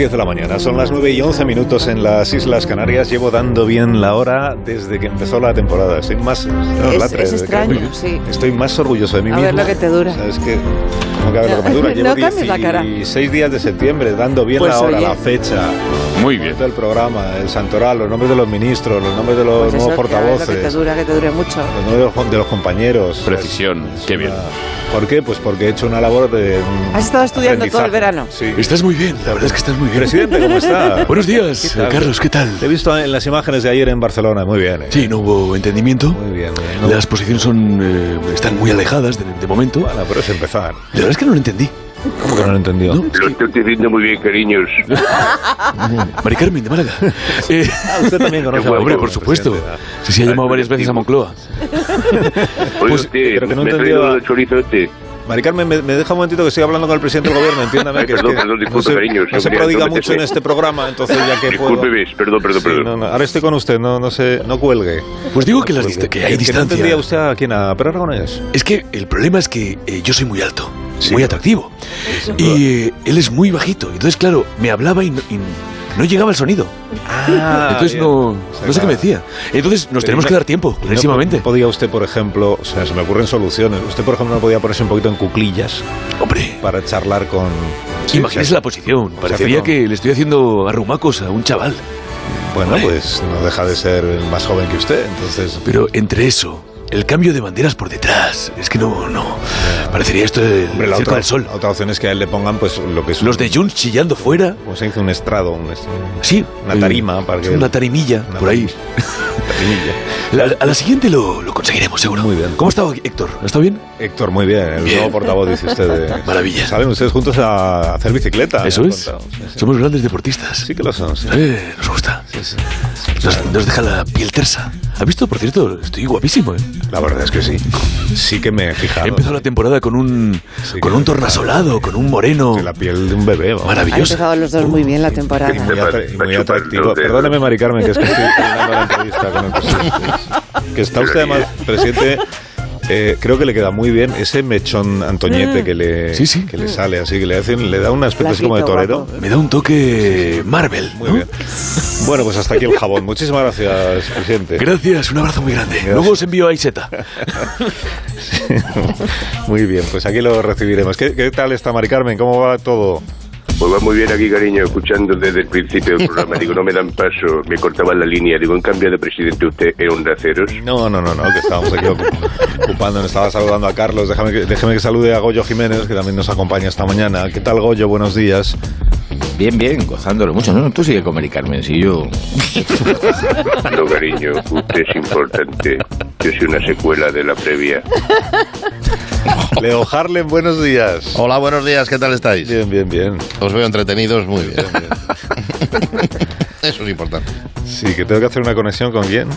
11, 0.00 0.06
las 0.06 0.08
10 0.08 0.10
de 0.12 0.16
la 0.18 0.24
mañana. 0.24 0.58
Son 0.58 0.76
las 0.76 0.90
9 0.90 1.10
y 1.10 1.20
11 1.20 1.44
minutos 1.44 1.86
en 1.88 2.02
las 2.02 2.32
Islas 2.32 2.66
Canarias. 2.66 3.10
Llevo 3.10 3.30
dando 3.30 3.66
bien 3.66 4.00
la 4.00 4.14
hora 4.14 4.56
desde 4.64 4.98
que 4.98 5.06
empezó 5.06 5.38
la 5.40 5.52
temporada. 5.52 5.98
Estoy 5.98 6.16
más... 6.16 6.46
no, 6.46 6.90
Es- 6.92 6.98
la 6.98 7.08
tres, 7.08 7.32
es 7.32 7.42
desde 7.42 7.46
que- 7.48 7.56
extraño, 7.62 7.88
sí. 7.92 8.20
Estoy 8.30 8.50
más 8.52 8.78
orgulloso 8.78 9.16
de 9.16 9.22
mí 9.22 9.30
A 9.30 9.34
mismo. 9.34 9.46
ver 9.46 9.54
lo 9.54 9.66
que 9.66 9.74
te 9.74 9.88
dura. 9.88 10.14
¿Sabes 10.14 10.38
qué? 10.38 10.56
¿Cómo 11.20 11.32
que 11.32 11.38
a 11.38 11.42
ver 11.42 11.50
lo 11.50 11.62
que 11.62 11.68
me 11.68 11.74
dura? 11.74 11.88
No 11.90 11.94
Llevo 12.14 12.16
cambies 12.28 12.46
la 12.48 12.58
cara. 12.58 12.82
16 12.82 13.32
días 13.32 13.50
de 13.50 13.60
septiembre 13.60 14.12
dando 14.12 14.44
bien 14.46 14.58
Pues 14.60 14.72
la 14.72 14.80
hora, 14.80 14.96
oye. 14.98 15.06
la 15.08 15.14
fecha. 15.14 15.68
Muy 16.22 16.34
el 16.36 16.40
bien. 16.42 16.58
del 16.58 16.72
programa, 16.72 17.36
el 17.40 17.48
santoral, 17.48 17.98
los 17.98 18.08
nombres 18.10 18.30
de 18.30 18.36
los 18.36 18.48
ministros, 18.48 19.02
los 19.02 19.14
nombres 19.16 19.36
de 19.38 19.44
los 19.44 19.70
Pues 19.70 19.74
eso, 19.74 19.86
nuevos 19.86 20.08
que 20.08 20.14
a 20.16 20.20
ver 20.20 20.26
lo 20.32 20.38
que 20.38 20.40
te 20.40 20.46
portavoces. 20.46 20.72
dura, 20.74 20.94
que 20.94 21.04
te 21.04 21.14
dure 21.14 21.30
mucho. 21.30 21.56
Los 21.58 21.74
nombres 21.84 21.98
de 21.98 22.04
los, 22.22 22.30
de 22.30 22.36
los 22.38 22.46
compañeros. 22.46 23.22
Precisión, 23.24 23.86
Es 23.96 24.02
qué 24.06 24.14
una- 24.14 24.22
bien. 24.24 24.32
¿Por 24.92 25.06
qué? 25.06 25.22
Pues 25.22 25.38
porque 25.38 25.66
he 25.66 25.68
hecho 25.68 25.86
una 25.86 26.00
labor 26.00 26.28
de. 26.28 26.58
mm, 26.58 26.96
¿Has 26.96 27.04
estado 27.04 27.22
estudiando 27.24 27.64
todo 27.68 27.84
el 27.84 27.92
verano? 27.92 28.26
Sí. 28.28 28.52
Estás 28.58 28.82
muy 28.82 28.96
bien, 28.96 29.14
la 29.24 29.34
verdad 29.34 29.44
es 29.44 29.52
que 29.52 29.58
estás 29.58 29.78
muy 29.78 29.86
bien. 29.88 29.89
Presidente, 29.94 30.38
¿cómo 30.40 30.56
está? 30.58 31.04
Buenos 31.08 31.26
días, 31.26 31.72
¿Qué? 31.76 31.88
Carlos, 31.88 32.20
¿qué 32.20 32.28
tal? 32.28 32.56
Te 32.58 32.66
he 32.66 32.68
visto 32.68 32.96
en 32.96 33.10
las 33.12 33.26
imágenes 33.26 33.62
de 33.62 33.70
ayer 33.70 33.88
en 33.88 34.00
Barcelona. 34.00 34.44
Muy 34.44 34.60
bien. 34.60 34.82
¿eh? 34.82 34.86
Sí, 34.90 35.08
no 35.08 35.18
hubo 35.18 35.56
entendimiento. 35.56 36.10
Muy 36.12 36.38
bien. 36.38 36.52
No- 36.80 36.88
Las 36.88 37.06
posiciones 37.06 37.42
son 37.42 37.80
eh, 37.82 38.18
están 38.34 38.58
muy 38.58 38.70
alejadas 38.70 39.18
de, 39.18 39.24
de 39.40 39.46
momento. 39.46 39.80
La 39.80 39.86
Bueno, 39.86 40.04
pero 40.08 40.20
es 40.20 40.28
empezar. 40.28 40.74
verdad 40.94 41.10
es 41.10 41.16
que 41.16 41.24
no 41.24 41.32
lo 41.32 41.36
entendí. 41.38 41.68
¿Cómo 42.22 42.34
que 42.34 42.40
no 42.42 42.46
lo 42.48 42.54
he 42.54 42.56
entendido? 42.56 42.94
No, 42.94 43.02
Lo 43.20 43.28
estoy 43.28 43.48
diciendo 43.52 43.90
muy 43.90 44.02
bien, 44.04 44.22
cariños. 44.22 44.68
Mari 46.24 46.36
Carmen 46.36 46.64
de 46.64 46.70
Málaga. 46.70 46.92
Eh, 47.50 47.68
Ah, 47.84 47.98
usted 48.02 48.18
también 48.18 48.44
conoce 48.44 48.68
a 48.68 48.70
hombre, 48.72 48.96
por 48.96 49.10
supuesto. 49.10 49.54
Sí, 50.04 50.12
sí, 50.12 50.22
ha 50.22 50.26
llamado 50.26 50.48
varias 50.48 50.68
veces 50.68 50.88
a 50.88 50.92
Moncloa. 50.92 51.34
Oye, 51.60 52.78
Pues, 52.78 53.00
usted, 53.02 53.34
pero 53.34 53.48
que 53.48 53.54
no 53.56 53.64
me 53.64 53.72
a- 53.72 54.12
el 54.14 54.22
chorizo 54.24 54.58
este. 54.58 54.88
Mari 55.30 55.42
Carmen, 55.42 55.68
me, 55.68 55.80
me 55.80 55.94
deja 55.94 56.12
un 56.12 56.18
momentito 56.18 56.42
que 56.42 56.48
estoy 56.48 56.64
hablando 56.64 56.88
con 56.88 56.94
el 56.96 57.00
presidente 57.00 57.28
del 57.30 57.38
gobierno. 57.38 57.62
Entiéndame 57.62 58.00
Ay, 58.00 58.06
que, 58.06 58.12
es 58.14 58.16
perdón, 58.18 58.32
que 58.34 58.40
perdón, 58.42 58.58
no 58.58 58.64
disculpe, 58.64 58.88
se, 58.88 58.94
cariño, 58.94 59.24
no 59.30 59.40
se 59.40 59.50
prodiga 59.50 59.86
mucho 59.86 60.12
en 60.12 60.20
este 60.22 60.40
programa, 60.40 60.88
entonces 60.88 61.16
ya 61.16 61.40
que 61.40 61.56
puedo... 61.56 61.80
Perdón, 61.80 62.42
perdón, 62.42 62.60
Sí, 62.60 62.68
perdón. 62.68 62.84
no, 62.84 62.96
no, 62.96 63.06
ahora 63.06 63.22
estoy 63.24 63.40
con 63.40 63.54
usted, 63.54 63.78
no, 63.78 64.00
no 64.00 64.10
sé, 64.10 64.42
no 64.44 64.58
cuelgue. 64.58 65.00
Pues 65.32 65.46
digo 65.46 65.62
que, 65.62 65.72
las 65.72 65.86
que 65.86 66.24
hay 66.24 66.32
no 66.32 66.38
distancia. 66.38 66.62
entendía 66.74 66.96
usted 66.96 67.16
a 67.16 67.34
quién, 67.36 67.52
a 67.52 67.72
Pedro 67.76 67.90
Aragonés. 67.90 68.42
Es 68.52 68.64
que 68.64 68.84
el 68.90 69.06
problema 69.06 69.38
es 69.38 69.48
que 69.48 69.78
eh, 69.86 70.02
yo 70.02 70.12
soy 70.12 70.26
muy 70.26 70.42
alto, 70.42 70.68
Sí, 70.98 71.12
muy 71.12 71.22
¿no? 71.22 71.26
atractivo. 71.26 71.70
Y 72.36 72.86
eh, 72.88 72.94
él 73.04 73.16
es 73.16 73.30
muy 73.30 73.52
bajito. 73.52 73.86
Entonces, 73.86 74.16
claro, 74.16 74.44
me 74.60 74.72
hablaba 74.72 75.04
y 75.04 75.10
no, 75.10 75.20
y 75.30 75.38
no 75.98 76.04
llegaba 76.04 76.30
el 76.30 76.36
sonido. 76.36 76.66
Ah, 77.08 77.68
Entonces 77.72 77.92
bien. 77.94 78.04
no, 78.04 78.34
no 78.66 78.72
sé 78.72 78.80
qué 78.80 78.86
me 78.86 78.94
decía. 78.94 79.22
Entonces 79.52 79.84
nos 79.92 80.02
Pero 80.02 80.06
tenemos 80.06 80.24
no- 80.24 80.28
que 80.28 80.34
dar 80.34 80.44
tiempo, 80.44 80.70
¿Y 80.70 80.74
no 80.74 80.80
clarísimamente. 80.86 81.36
po- 81.38 81.44
podía 81.44 81.66
usted, 81.66 81.88
por 81.90 82.02
ejemplo, 82.02 82.58
o 82.60 82.64
sea, 82.64 82.86
se 82.86 82.94
me 82.94 83.02
ocurren 83.02 83.26
soluciones. 83.26 83.80
Usted, 83.88 84.04
por 84.04 84.14
ejemplo, 84.14 84.34
no 84.34 84.40
podía 84.40 84.58
ponerse 84.60 84.82
un 84.82 84.88
poquito 84.88 85.08
en 85.08 85.16
cuclillas 85.16 85.82
Hombre, 86.20 86.58
para 86.62 86.84
charlar 86.84 87.26
con. 87.28 87.48
Sí, 88.06 88.18
imagínese 88.18 88.50
sea, 88.50 88.58
la 88.58 88.62
posición. 88.62 89.10
Parecería 89.20 89.62
que 89.62 89.86
le 89.86 89.94
estoy 89.94 90.10
haciendo 90.12 90.68
arrumacos 90.68 91.22
a 91.22 91.30
un 91.30 91.44
chaval. 91.44 91.74
Bueno, 92.54 92.74
Hombre. 92.74 92.90
pues 92.90 93.22
no 93.32 93.44
deja 93.44 93.64
de 93.64 93.76
ser 93.76 94.04
más 94.30 94.44
joven 94.46 94.68
que 94.68 94.76
usted, 94.76 95.06
entonces. 95.06 95.58
Pero 95.64 95.86
entre 95.92 96.26
eso, 96.26 96.60
el 96.90 97.06
cambio 97.06 97.32
de 97.32 97.40
banderas 97.40 97.74
por 97.74 97.88
detrás, 97.88 98.52
es 98.58 98.68
que 98.68 98.78
no, 98.78 99.08
no. 99.08 99.36
Parecería 99.92 100.24
esto 100.24 100.40
el 100.42 100.68
Hombre, 100.70 100.86
la 100.88 100.96
Circo 100.96 101.10
otra, 101.10 101.14
del 101.16 101.24
Sol. 101.24 101.44
la 101.48 101.54
otra 101.56 101.70
opción 101.70 101.90
es 101.90 102.00
que 102.00 102.08
a 102.08 102.12
él 102.12 102.18
le 102.18 102.26
pongan, 102.26 102.58
pues, 102.58 102.78
lo 102.78 103.04
que 103.06 103.12
es. 103.12 103.22
Los 103.22 103.36
un- 103.36 103.42
de 103.42 103.50
Junts 103.52 103.74
chillando 103.74 104.16
fuera. 104.16 104.54
Como 104.64 104.76
se 104.76 104.86
dice, 104.86 105.00
un 105.00 105.08
estrado, 105.10 105.52
un 105.52 105.68
Sí. 106.22 106.44
Una 106.64 106.78
tarima 106.78 107.24
para 107.26 107.40
que- 107.40 107.50
Una 107.50 107.70
tarimilla, 107.70 108.24
Una 108.30 108.38
por 108.38 108.48
ahí. 108.48 108.66
tarimilla. 108.66 109.92
La- 110.32 110.54
a 110.60 110.64
la 110.66 110.74
siguiente 110.74 111.10
lo, 111.10 111.42
lo 111.42 111.52
conseguiremos, 111.52 112.00
seguro. 112.00 112.22
Muy 112.22 112.36
bien. 112.36 112.50
¿Cómo 112.56 112.68
estado 112.68 112.92
Héctor? 112.92 113.30
¿Ha 113.42 113.46
estado 113.46 113.62
bien? 113.62 113.80
Héctor, 113.98 114.30
muy 114.30 114.46
bien. 114.46 114.62
El 114.74 114.84
Bien. 114.84 114.98
nuevo 114.98 115.10
portavoz, 115.12 115.48
dice 115.50 115.66
usted. 115.66 115.88
De... 116.08 116.22
Maravilla. 116.26 116.68
Salen 116.68 116.86
ustedes 116.88 117.10
juntos 117.10 117.36
a 117.38 117.94
hacer 117.96 118.12
bicicleta. 118.12 118.64
Eso 118.66 118.82
es. 118.84 119.06
contado. 119.06 119.28
Sí, 119.32 119.42
sí. 119.52 119.58
Somos 119.58 119.76
grandes 119.78 120.02
deportistas. 120.04 120.56
Sí 120.58 120.72
que 120.76 120.84
lo 120.84 120.92
son. 120.92 121.16
sí. 121.16 121.26
Eh, 121.32 121.74
nos 121.78 121.88
gusta. 121.88 122.22
Sí. 122.44 122.56
Nos, 123.24 123.44
nos 123.46 123.66
deja 123.66 123.82
la 123.82 124.04
piel 124.04 124.32
tersa. 124.32 124.72
¿Has 124.98 125.06
visto? 125.06 125.26
Por 125.26 125.38
cierto, 125.38 125.78
estoy 125.82 126.04
guapísimo, 126.06 126.54
¿eh? 126.54 126.58
La 126.90 127.00
verdad 127.00 127.22
es 127.24 127.30
que 127.30 127.42
sí. 127.42 127.56
Sí 128.14 128.40
que 128.40 128.50
me 128.52 128.64
he 128.64 128.70
He 128.70 128.74
fijado. 128.74 129.06
empezado 129.06 129.34
la 129.34 129.40
temporada 129.40 129.80
con 129.80 129.94
un, 129.96 130.40
Sí, 130.62 130.80
con 130.80 130.92
un 130.92 131.04
tornasolado, 131.04 131.80
con 131.80 131.94
un 131.96 132.10
moreno. 132.10 132.56
De 132.56 132.62
la 132.62 132.72
piel 132.74 133.08
de 133.08 133.14
un 133.14 133.24
bebé. 133.24 133.52
Han 133.52 133.66
Maravilloso. 133.66 134.14
empezado 134.14 134.36
los 134.36 134.50
dos 134.52 134.66
muy 134.68 134.84
bien 134.84 135.00
la 135.02 135.10
temporada. 135.10 135.54
Y 135.54 135.58
muy, 135.60 135.74
y 136.12 136.16
muy 136.16 136.34
atractivo. 136.36 136.94
Perdóneme, 136.94 137.38
Mari 137.38 137.56
Carmen, 137.58 137.84
que 137.84 137.92
es 137.92 137.98
que 137.98 138.04
estoy 138.04 138.24
terminando 138.36 138.72
la 138.72 138.82
entrevista 138.82 139.30
con 139.30 139.44
el 139.46 139.50
presidente. 139.52 140.74
Que 140.74 140.80
está 140.82 141.00
usted, 141.00 141.16
además, 141.20 141.40
presidente. 141.66 142.18
Eh, 142.90 143.16
creo 143.20 143.38
que 143.38 143.46
le 143.46 143.54
queda 143.54 143.70
muy 143.70 143.90
bien 143.90 144.12
ese 144.18 144.42
mechón 144.42 145.02
Antoñete 145.02 145.64
que 145.64 145.74
le, 145.74 146.14
Sí, 146.14 146.26
sí. 146.26 146.44
que 146.44 146.56
le 146.56 146.68
sale 146.68 146.98
así, 146.98 147.18
que 147.18 147.26
le 147.26 147.38
hacen, 147.38 147.70
le 147.70 147.78
da 147.78 147.90
un 147.90 148.02
aspecto 148.04 148.32
así 148.32 148.42
como 148.42 148.56
de 148.56 148.62
torero. 148.64 149.04
guapo. 149.06 149.20
Me 149.20 149.28
da 149.28 149.36
un 149.36 149.48
toque 149.48 150.42
Marvel. 150.44 150.90
Muy 150.98 151.08
¿no? 151.08 151.14
bien. 151.14 151.28
Bueno, 152.06 152.24
pues 152.24 152.36
hasta 152.36 152.54
aquí 152.54 152.64
el 152.64 152.76
jabón. 152.76 153.04
Muchísimas 153.04 153.42
gracias, 153.42 154.04
presidente. 154.14 154.58
Gracias, 154.58 155.10
un 155.12 155.18
abrazo 155.18 155.42
muy 155.42 155.52
grande. 155.52 155.74
Gracias. 155.76 155.94
Luego 155.94 156.10
os 156.12 156.22
envío 156.22 156.48
a 156.48 156.52
Iseta. 156.52 156.88
Muy 159.46 159.66
bien, 159.66 159.84
pues 159.90 160.06
aquí 160.06 160.20
lo 160.20 160.42
recibiremos. 160.42 160.96
¿Qué, 160.96 161.14
qué 161.14 161.30
tal 161.30 161.52
está 161.52 161.72
Mari 161.72 161.88
Carmen? 161.88 162.16
¿Cómo 162.18 162.40
va 162.40 162.58
todo? 162.58 163.02
Pues 163.60 163.74
va 163.74 163.78
muy 163.80 163.94
bien 163.96 164.10
aquí, 164.10 164.30
cariño, 164.30 164.64
escuchando 164.64 165.14
desde 165.14 165.40
el 165.40 165.46
principio 165.46 165.98
del 165.98 166.06
programa. 166.08 166.36
Digo, 166.40 166.54
no 166.54 166.64
me 166.64 166.72
dan 166.72 166.88
paso, 166.92 167.42
me 167.46 167.56
cortaban 167.58 168.00
la 168.00 168.06
línea. 168.06 168.38
Digo, 168.38 168.54
en 168.54 168.62
cambio 168.62 168.90
de 168.90 168.96
presidente, 168.98 169.44
usted 169.46 169.74
es 169.76 169.92
un 169.92 170.02
de 170.02 170.12
aceros. 170.12 170.50
No, 170.64 170.88
no, 170.88 171.02
no, 171.02 171.14
no, 171.14 171.22
que 171.24 171.38
estábamos 171.40 171.70
aquí 171.74 171.84
ocu- 171.84 172.64
ocupando. 172.64 173.04
Estaba 173.04 173.30
saludando 173.30 173.66
a 173.66 173.74
Carlos. 173.74 174.08
Déjame 174.08 174.32
que, 174.32 174.46
déjeme 174.46 174.72
que 174.72 174.80
salude 174.80 175.14
a 175.14 175.18
Goyo 175.18 175.44
Jiménez, 175.44 175.86
que 175.86 175.94
también 175.94 176.16
nos 176.16 176.30
acompaña 176.30 176.68
esta 176.68 176.86
mañana. 176.86 177.28
¿Qué 177.30 177.40
tal, 177.40 177.60
Goyo? 177.60 177.86
Buenos 177.86 178.14
días. 178.14 178.56
Bien, 179.36 179.56
bien, 179.58 179.86
gozándolo 179.86 180.32
mucho. 180.32 180.52
No, 180.54 180.60
no, 180.60 180.70
tú 180.70 180.82
sigue 180.82 181.02
con 181.02 181.14
Mari 181.14 181.28
Carmen, 181.28 181.62
si 181.62 181.80
yo... 181.82 182.08
No, 183.76 183.84
cariño, 183.86 184.32
usted 184.50 184.80
es 184.88 184.96
importante. 184.96 185.78
Yo 186.24 186.30
soy 186.32 186.46
una 186.48 186.64
secuela 186.66 187.10
de 187.10 187.24
la 187.24 187.34
previa. 187.34 187.82
Leo 189.60 189.86
Harlem, 189.90 190.26
buenos 190.26 190.62
días. 190.62 191.14
Hola, 191.16 191.36
buenos 191.36 191.66
días, 191.66 191.86
¿qué 191.88 191.98
tal 191.98 192.14
estáis? 192.14 192.48
Bien, 192.48 192.68
bien, 192.70 192.88
bien. 192.88 193.18
Os 193.40 193.52
veo 193.52 193.66
entretenidos, 193.66 194.26
muy 194.26 194.42
bien. 194.42 194.64
Eso 196.62 196.82
es 196.82 196.88
importante. 196.88 197.30
Sí, 197.66 197.94
que 197.94 198.06
tengo 198.06 198.20
que 198.20 198.26
hacer 198.26 198.42
una 198.42 198.54
conexión 198.54 198.90
con 198.90 199.06
quién. 199.06 199.28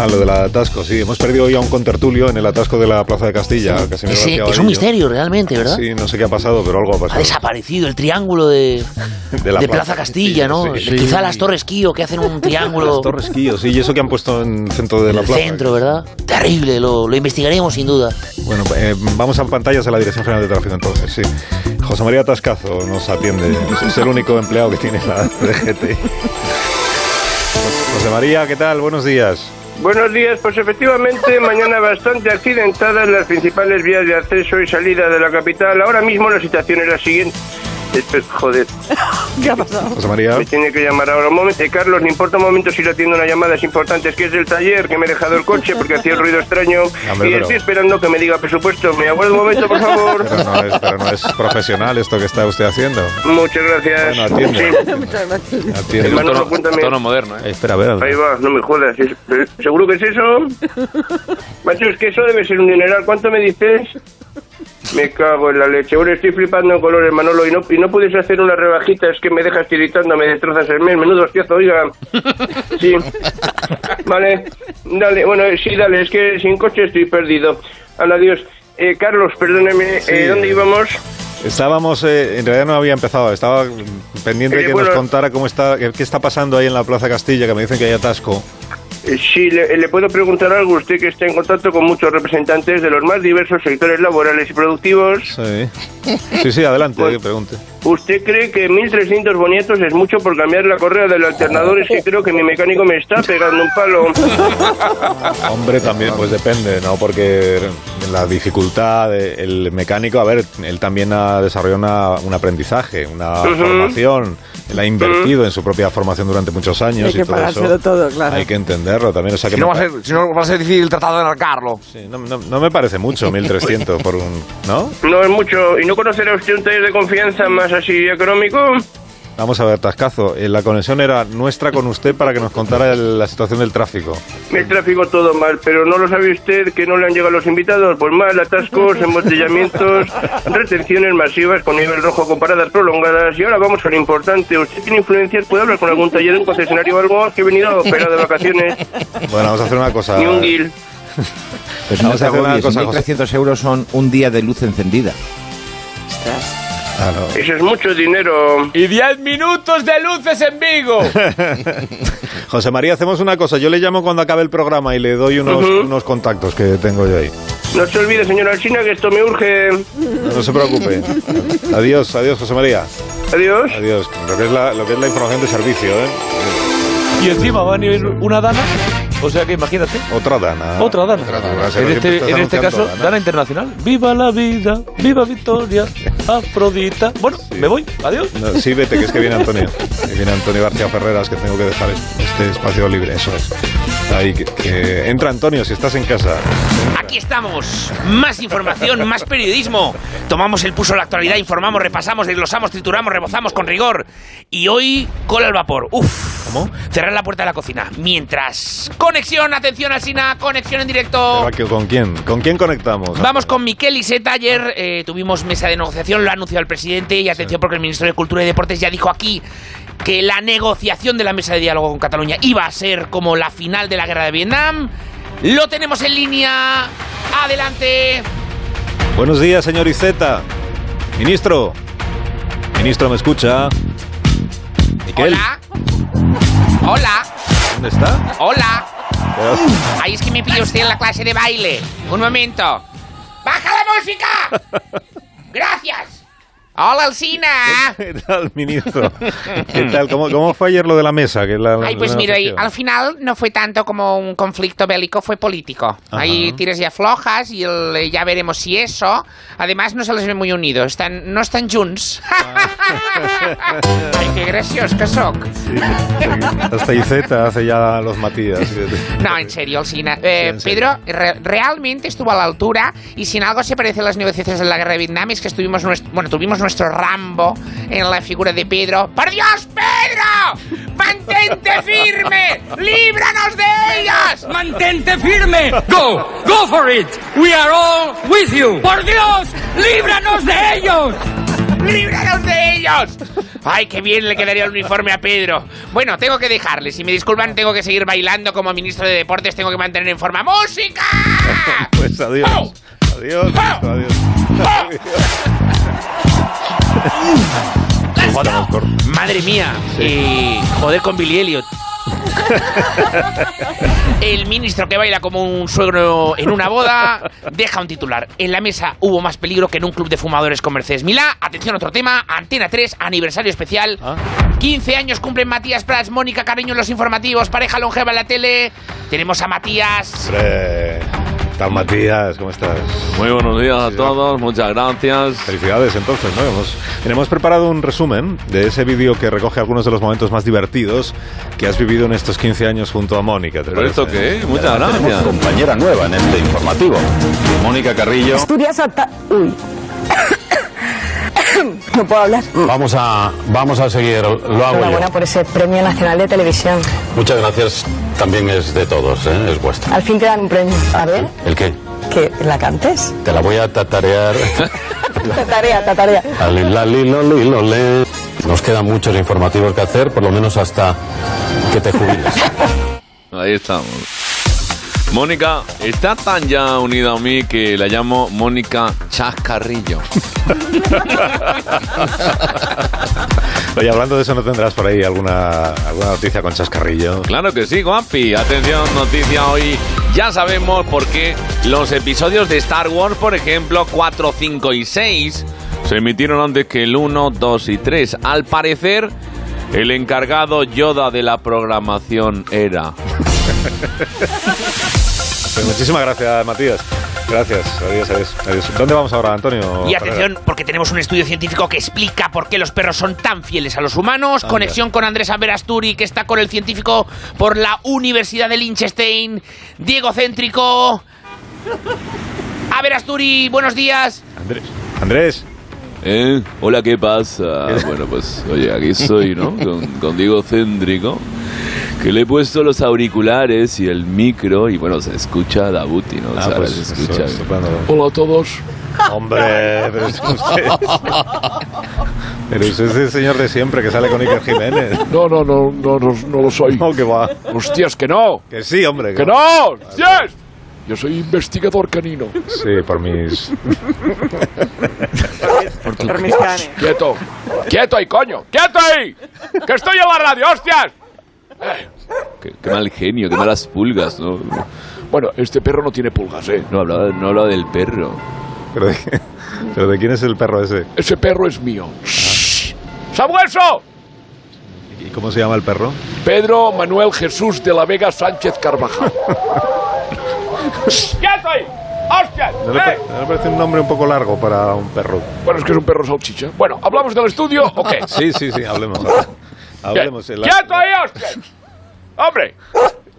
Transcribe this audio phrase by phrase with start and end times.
[0.00, 1.00] Ah, lo del atasco, sí.
[1.00, 3.74] Hemos perdido hoy a un contertulio en el atasco de la Plaza de Castilla.
[3.88, 4.62] Casimiro Ese- García es un Vadillo.
[4.64, 5.76] misterio realmente, ¿verdad?
[5.76, 7.18] Sí, no sé qué ha pasado, pero algo ha Ha pasado.
[7.18, 8.84] desaparecido el triángulo de,
[9.42, 10.72] De la de Plaza Plaza Castilla, ¿no?
[10.76, 10.96] sí, sí.
[10.96, 13.98] Quizá las Torres Kío que hacen un triángulo Las Torres Quillo, sí, y eso que
[13.98, 15.42] han puesto en el centro de en la el plaza.
[15.42, 16.04] centro, ¿verdad?
[16.24, 18.10] Terrible, lo, lo investigaremos sin duda.
[18.44, 21.22] Bueno, eh, vamos a pantallas de la Dirección General de Tráfico entonces, sí.
[21.82, 23.52] José María Tascazo nos atiende.
[23.84, 25.96] Es el único empleado que tiene la DGT.
[27.94, 28.80] José María, ¿qué tal?
[28.80, 29.40] Buenos días.
[29.80, 35.20] Buenos días, pues efectivamente, mañana bastante accidentadas las principales vías de acceso y salida de
[35.20, 35.80] la capital.
[35.80, 37.38] Ahora mismo la situación es la siguiente.
[37.92, 38.66] Espe- Joder,
[39.42, 39.90] ¿Qué ha pasado?
[39.94, 40.36] José María.
[40.38, 41.62] me tiene que llamar ahora un momento.
[41.62, 43.54] Eh, Carlos, ¿le importa un momento si le atiendo una llamada?
[43.54, 46.14] Es importante, es que es del taller, que me he dejado el coche porque hacía
[46.14, 46.82] un ruido extraño.
[47.10, 48.92] Hombre, y pero- estoy esperando que me diga presupuesto.
[48.94, 50.26] ¿Me aguarda un momento, por favor?
[50.28, 53.00] Pero no, es, pero no es profesional esto que está usted haciendo.
[53.24, 54.16] Muchas gracias.
[54.16, 54.72] Bueno, atiende.
[54.84, 54.94] Sí.
[54.96, 55.78] Muchas gracias.
[55.78, 56.08] Atiende.
[56.08, 56.98] Hermano, apúntame.
[57.00, 57.90] moderno, Eh, espera, a ver.
[58.04, 58.96] Ahí va, no me jodas.
[59.26, 60.20] pero, ¿Seguro que es eso?
[61.64, 63.04] Macho, es que eso debe ser un dineral.
[63.04, 63.80] ¿Cuánto me dices?
[64.94, 65.96] Me cago en la leche.
[65.96, 67.46] Ahora estoy flipando en colores, Manolo.
[67.46, 69.10] Y no, y no puedes hacer una rebajita.
[69.10, 70.96] Es que me dejas tiritando, me destrozas el mes.
[70.96, 71.90] Menudo hostiazo, oiga.
[72.80, 72.94] Sí.
[74.06, 74.44] Vale.
[74.84, 75.24] Dale.
[75.24, 76.02] Bueno, eh, sí, dale.
[76.02, 77.60] Es que sin coche estoy perdido.
[77.98, 78.40] Al adiós.
[78.76, 80.00] Eh, Carlos, perdóneme.
[80.00, 80.12] Sí.
[80.14, 80.88] eh, ¿Dónde íbamos?
[81.44, 83.64] Estábamos, eh, en realidad no había empezado, estaba
[84.24, 84.88] pendiente de Eh, que bueno.
[84.88, 87.78] nos contara cómo está, qué está pasando ahí en la Plaza Castilla, que me dicen
[87.78, 88.42] que hay atasco.
[89.08, 90.74] Eh, Sí, le, le puedo preguntar algo.
[90.74, 94.52] Usted que está en contacto con muchos representantes de los más diversos sectores laborales y
[94.52, 95.18] productivos.
[95.36, 95.68] Sí.
[96.42, 97.56] Sí, sí, adelante, Pues- que pregunte.
[97.84, 101.80] ¿Usted cree que 1.300 boniatos es mucho por cambiar la correa del alternador?
[101.80, 104.06] Es que creo que mi mecánico me está pegando un palo.
[105.50, 106.96] Hombre, también, pues depende, ¿no?
[106.96, 107.60] Porque
[108.12, 113.34] la dificultad, de- el mecánico, a ver, él también ha desarrollado una- un aprendizaje, una
[113.36, 114.36] formación,
[114.70, 117.66] él ha invertido en su propia formación durante muchos años Hay que y todo pagárselo
[117.66, 117.78] eso.
[117.78, 118.36] todo, claro.
[118.36, 120.42] Hay que entenderlo también, o sea que Si no, va a ser, si no va
[120.42, 121.80] a ser difícil tratar de arrancarlo.
[121.92, 124.42] Sí, no, no- no me parece mucho, 1.300 por un...
[124.66, 124.90] ¿No?
[125.02, 125.78] No es mucho.
[125.78, 128.58] ¿Y no conocerá usted un taller de confianza más así económico?
[129.38, 132.92] Vamos a ver, Tascazo, eh, la conexión era nuestra con usted para que nos contara
[132.92, 134.18] el- la situación del tráfico.
[134.52, 137.46] El tráfico todo mal, pero ¿no lo sabe usted que no le han llegado los
[137.46, 137.96] invitados?
[138.00, 140.08] Pues mal, atascos, embotellamientos,
[140.44, 143.38] retenciones masivas con nivel rojo con paradas prolongadas.
[143.38, 144.58] Y ahora vamos a lo importante.
[144.58, 145.44] ¿Usted tiene influencias?
[145.46, 147.32] ¿Puede hablar con algún taller, un concesionario o algo?
[147.32, 148.76] Que he venido operado de vacaciones.
[149.30, 150.18] Bueno, vamos a hacer una cosa.
[150.18, 150.72] Ni un guil.
[151.88, 153.14] Pues no Vamos a hacer una cosa, José.
[153.16, 155.12] 1.300 euros son un día de luz encendida.
[156.98, 157.28] Claro.
[157.36, 158.70] Eso es mucho dinero.
[158.74, 161.00] Y 10 minutos de luces en Vigo.
[162.48, 163.56] José María, hacemos una cosa.
[163.56, 167.06] Yo le llamo cuando acabe el programa y le doy unos, unos contactos que tengo
[167.06, 167.30] yo ahí.
[167.76, 169.68] No se olvide, señora Alsina, que esto me urge.
[169.96, 171.00] No, no se preocupe.
[171.72, 172.82] Adiós, adiós, José María.
[173.32, 173.70] Adiós.
[173.76, 174.10] Adiós.
[174.28, 176.08] Lo que es la, lo que es la información de servicio, ¿eh?
[177.24, 178.58] Y encima va a venir una dana.
[179.20, 179.98] O sea que imagínate.
[180.14, 180.80] Otra dana.
[180.80, 181.22] Otra dana.
[181.22, 181.68] Otra dana.
[181.76, 183.74] En este, en este caso, dana internacional.
[183.82, 185.86] Viva la vida, viva Victoria,
[186.28, 187.12] Afrodita.
[187.20, 187.84] Bueno, me voy.
[188.04, 188.32] Adiós.
[188.34, 189.68] No, sí, vete, que es que viene Antonio.
[190.08, 193.14] Que viene Antonio García Ferreras, que tengo que dejar este espacio libre.
[193.14, 193.52] Eso es.
[194.12, 196.36] Ahí, que, que- entra Antonio, si estás en casa.
[196.98, 197.92] Aquí estamos.
[198.06, 199.94] Más información, más periodismo.
[200.28, 204.06] Tomamos el pulso de la actualidad, informamos, repasamos, desglosamos, trituramos, rebozamos con rigor.
[204.50, 205.88] Y hoy, cola al vapor.
[205.90, 206.37] Uf.
[206.52, 206.70] ¿Cómo?
[206.90, 207.90] Cerrar la puerta de la cocina.
[207.98, 208.90] Mientras.
[208.96, 211.46] Conexión, atención, Alsina, conexión en directo.
[211.50, 212.16] Pero, ¿Con quién?
[212.22, 213.20] ¿Con quién conectamos?
[213.20, 214.32] Vamos con Miquel Iseta.
[214.32, 217.20] Ayer eh, tuvimos mesa de negociación, lo ha anunciado el presidente.
[217.20, 219.42] Y atención, porque el ministro de Cultura y Deportes ya dijo aquí
[220.04, 223.50] que la negociación de la mesa de diálogo con Cataluña iba a ser como la
[223.50, 224.88] final de la guerra de Vietnam.
[225.42, 226.86] Lo tenemos en línea.
[227.44, 228.22] Adelante.
[229.16, 230.42] Buenos días, señor Iceta.
[231.18, 231.72] Ministro.
[232.78, 233.68] Ministro, ¿me escucha?
[235.06, 235.58] Miquel, Hola.
[236.86, 237.24] Hola.
[237.74, 238.36] ¿dónde está?
[238.38, 238.86] Hola.
[240.02, 241.80] Ahí es que me pide usted en la clase de baile.
[242.10, 242.82] Un momento.
[243.44, 244.90] ¡Baja la música!
[245.52, 246.17] Gracias.
[246.80, 247.48] Hola, Alsina.
[247.96, 249.12] ¿Qué tal, ministro?
[249.72, 250.08] ¿Qué tal?
[250.08, 251.44] ¿Cómo, cómo fue ayer lo de la mesa?
[251.44, 255.20] Que la- Ay, pues mira, y al final no fue tanto como un conflicto bélico,
[255.20, 255.98] fue político.
[256.10, 256.20] Ajá.
[256.22, 259.26] Hay tiras ya flojas y el- ya veremos si eso.
[259.58, 262.22] Además, no se les ve muy unidos, están, no están junts.
[264.16, 265.36] Ay, qué gracioso que soc.
[266.72, 268.60] Hasta Iceta hace ya los Matías.
[269.18, 270.16] No, en serio, Alsina.
[270.22, 270.78] Eh, en serio.
[271.02, 274.60] Pedro re- realmente estuvo a la altura y si en algo se parecen las negociaciones
[274.60, 277.54] de la guerra de Vietnam es que estuvimos bueno, tuvimos nuestro Rambo
[277.88, 279.10] en la figura de Pedro.
[279.14, 280.92] ¡Por Dios, Pedro!
[280.96, 282.60] ¡Mantente firme!
[282.76, 283.64] ¡Líbranos de
[284.00, 284.46] ellos!
[284.52, 285.70] ¡Mantente firme!
[285.88, 286.28] ¡Go!
[286.46, 287.08] ¡Go for it!
[287.36, 288.82] ¡We are all with you!
[288.82, 289.48] ¡Por Dios!
[289.78, 291.14] ¡Líbranos de ellos!
[291.86, 293.18] ¡Líbranos de ellos!
[293.64, 295.64] ¡Ay, qué bien le quedaría el uniforme a Pedro!
[295.94, 296.92] Bueno, tengo que dejarle.
[296.92, 299.56] Si me disculpan, tengo que seguir bailando como ministro de Deportes.
[299.56, 300.42] Tengo que mantener en forma.
[300.42, 301.02] ¡Música!
[301.96, 302.50] Pues adiós.
[302.54, 302.72] ¡Oh!
[303.16, 304.12] Adiós, adiós.
[309.06, 311.64] Madre mía, eh, joder con Billy Elliot.
[314.20, 318.28] El ministro que baila como un suegro en una boda deja un titular.
[318.38, 321.36] En la mesa hubo más peligro que en un club de fumadores con Mercedes Milá.
[321.40, 322.24] Atención, otro tema.
[322.28, 323.98] Antena 3, aniversario especial.
[324.02, 324.16] Ah.
[324.58, 328.72] 15 años cumplen Matías Prats, Mónica Cariño en los informativos, pareja longeva en la tele.
[329.08, 330.26] Tenemos a Matías.
[330.26, 330.77] Hombre,
[331.58, 332.38] ¿qué tal, Matías?
[332.38, 332.78] ¿Cómo estás?
[333.18, 335.38] Muy buenos días a todos, muchas gracias.
[335.38, 336.42] Felicidades, entonces, ¿no?
[336.44, 340.44] Hemos, hemos preparado un resumen de ese vídeo que recoge algunos de los momentos más
[340.44, 341.14] divertidos
[341.56, 343.64] que has vivido en estos 15 años junto a Mónica.
[343.64, 344.40] ¿te ¿Por esto qué?
[344.46, 345.22] Muchas gracias.
[345.22, 346.96] compañera nueva en este informativo.
[347.64, 348.36] Mónica Carrillo.
[348.36, 349.08] Asturias hasta...
[349.28, 349.52] Uy.
[351.96, 352.44] no puedo hablar.
[352.54, 354.28] Vamos a, vamos a seguir, lo
[354.64, 355.12] hago Enhorabuena yo.
[355.12, 356.78] por ese premio nacional de televisión.
[357.16, 357.84] Muchas gracias,
[358.18, 359.50] también es de todos, ¿eh?
[359.52, 359.94] es vuestra.
[359.94, 360.74] Al fin te dan un premio.
[360.92, 361.72] A ver, ¿El qué?
[362.12, 363.14] que la cantes.
[363.24, 364.34] Te la voy a tatarear.
[365.48, 366.22] Tarea, tarea.
[366.40, 368.04] Ali, la, li, lo, li, lo, le.
[368.46, 370.94] Nos quedan muchos informativos que hacer, por lo menos hasta
[371.72, 372.34] que te jubiles.
[373.32, 373.86] Ahí estamos.
[375.12, 380.00] Mónica está tan ya unida a mí que la llamo Mónica Chascarrillo.
[383.76, 387.22] Oye, hablando de eso, ¿no tendrás por ahí alguna, alguna noticia con chascarrillo?
[387.22, 388.34] Claro que sí, guapi.
[388.34, 389.76] Atención, noticia hoy.
[390.14, 391.34] Ya sabemos por qué
[391.64, 395.46] los episodios de Star Wars, por ejemplo, 4, 5 y 6,
[395.88, 398.16] se emitieron antes que el 1, 2 y 3.
[398.24, 399.10] Al parecer,
[399.72, 402.94] el encargado Yoda de la programación era...
[405.58, 406.80] Pues muchísimas gracias, Matías.
[407.28, 407.82] Gracias.
[407.82, 408.78] Adiós, adiós, adiós.
[408.78, 409.88] ¿Dónde vamos ahora, Antonio?
[409.88, 413.42] Y atención, porque tenemos un estudio científico que explica por qué los perros son tan
[413.42, 414.44] fieles a los humanos.
[414.44, 414.52] Anda.
[414.52, 419.42] Conexión con Andrés Averasturi, que está con el científico por la Universidad de Liechtenstein.
[419.78, 421.02] Diego Céntrico.
[422.70, 424.22] Averasturi, buenos días.
[424.36, 424.62] Andrés.
[425.02, 425.44] Andrés.
[426.04, 426.40] ¿Eh?
[426.60, 427.66] Hola, ¿qué pasa?
[427.86, 429.56] Bueno, pues, oye, aquí estoy, ¿no?
[429.64, 431.18] Con, con Diego Céntrico,
[432.02, 436.28] que le he puesto los auriculares y el micro, y bueno, se escucha Dabuti, ¿no?
[436.36, 437.24] Ah, O sea, pues, se eso- escucha.
[437.88, 438.48] Hola a todos.
[439.12, 439.40] Hombre,
[439.92, 440.64] pero es usted.
[442.50, 444.98] Pero usted es el señor de siempre que sale con Iker Jiménez.
[445.12, 446.76] No, no, no, no, no, no lo soy.
[446.78, 447.28] No, que va.
[447.54, 448.40] Hostias, que no.
[448.50, 449.14] Que sí, hombre.
[449.14, 449.34] Que no.
[449.68, 450.32] Hostias.
[450.88, 452.26] Yo soy investigador canino.
[452.46, 453.52] Sí, por mis.
[455.98, 456.70] Por mis canes.
[456.78, 457.14] Quieto.
[457.68, 458.44] Quieto ahí, coño.
[458.50, 459.14] Quieto ahí.
[459.66, 460.86] Que estoy en la radio, hostias.
[462.40, 464.38] Qué, qué mal genio, qué malas pulgas, ¿no?
[465.10, 466.62] Bueno, este perro no tiene pulgas, ¿eh?
[466.70, 468.12] No hablaba, no hablaba del perro.
[468.74, 469.20] ¿Pero de, qué-
[469.74, 470.84] pero de quién es el perro ese?
[470.96, 471.88] Ese perro es mío.
[473.12, 473.82] ¡Sabueso!
[475.00, 475.92] ¿Y cómo se llama el perro?
[476.24, 479.12] Pedro Manuel Jesús de la Vega Sánchez Carvajal.
[480.86, 482.54] ¡Hostias!
[482.66, 482.82] ¿No le, ¡Eh!
[483.06, 485.20] pa- no le parece un nombre un poco largo para un perro?
[485.44, 486.48] Bueno, es que es un perro salchicha.
[486.56, 488.00] Bueno, ¿hablamos del estudio o qué?
[488.06, 488.98] Sí, sí, sí, hablemos.
[489.82, 490.26] Hablemos.
[490.26, 490.40] Bien.
[490.40, 491.38] La, ¡Quieto ahí, hostias!
[492.16, 492.54] ¡Hombre!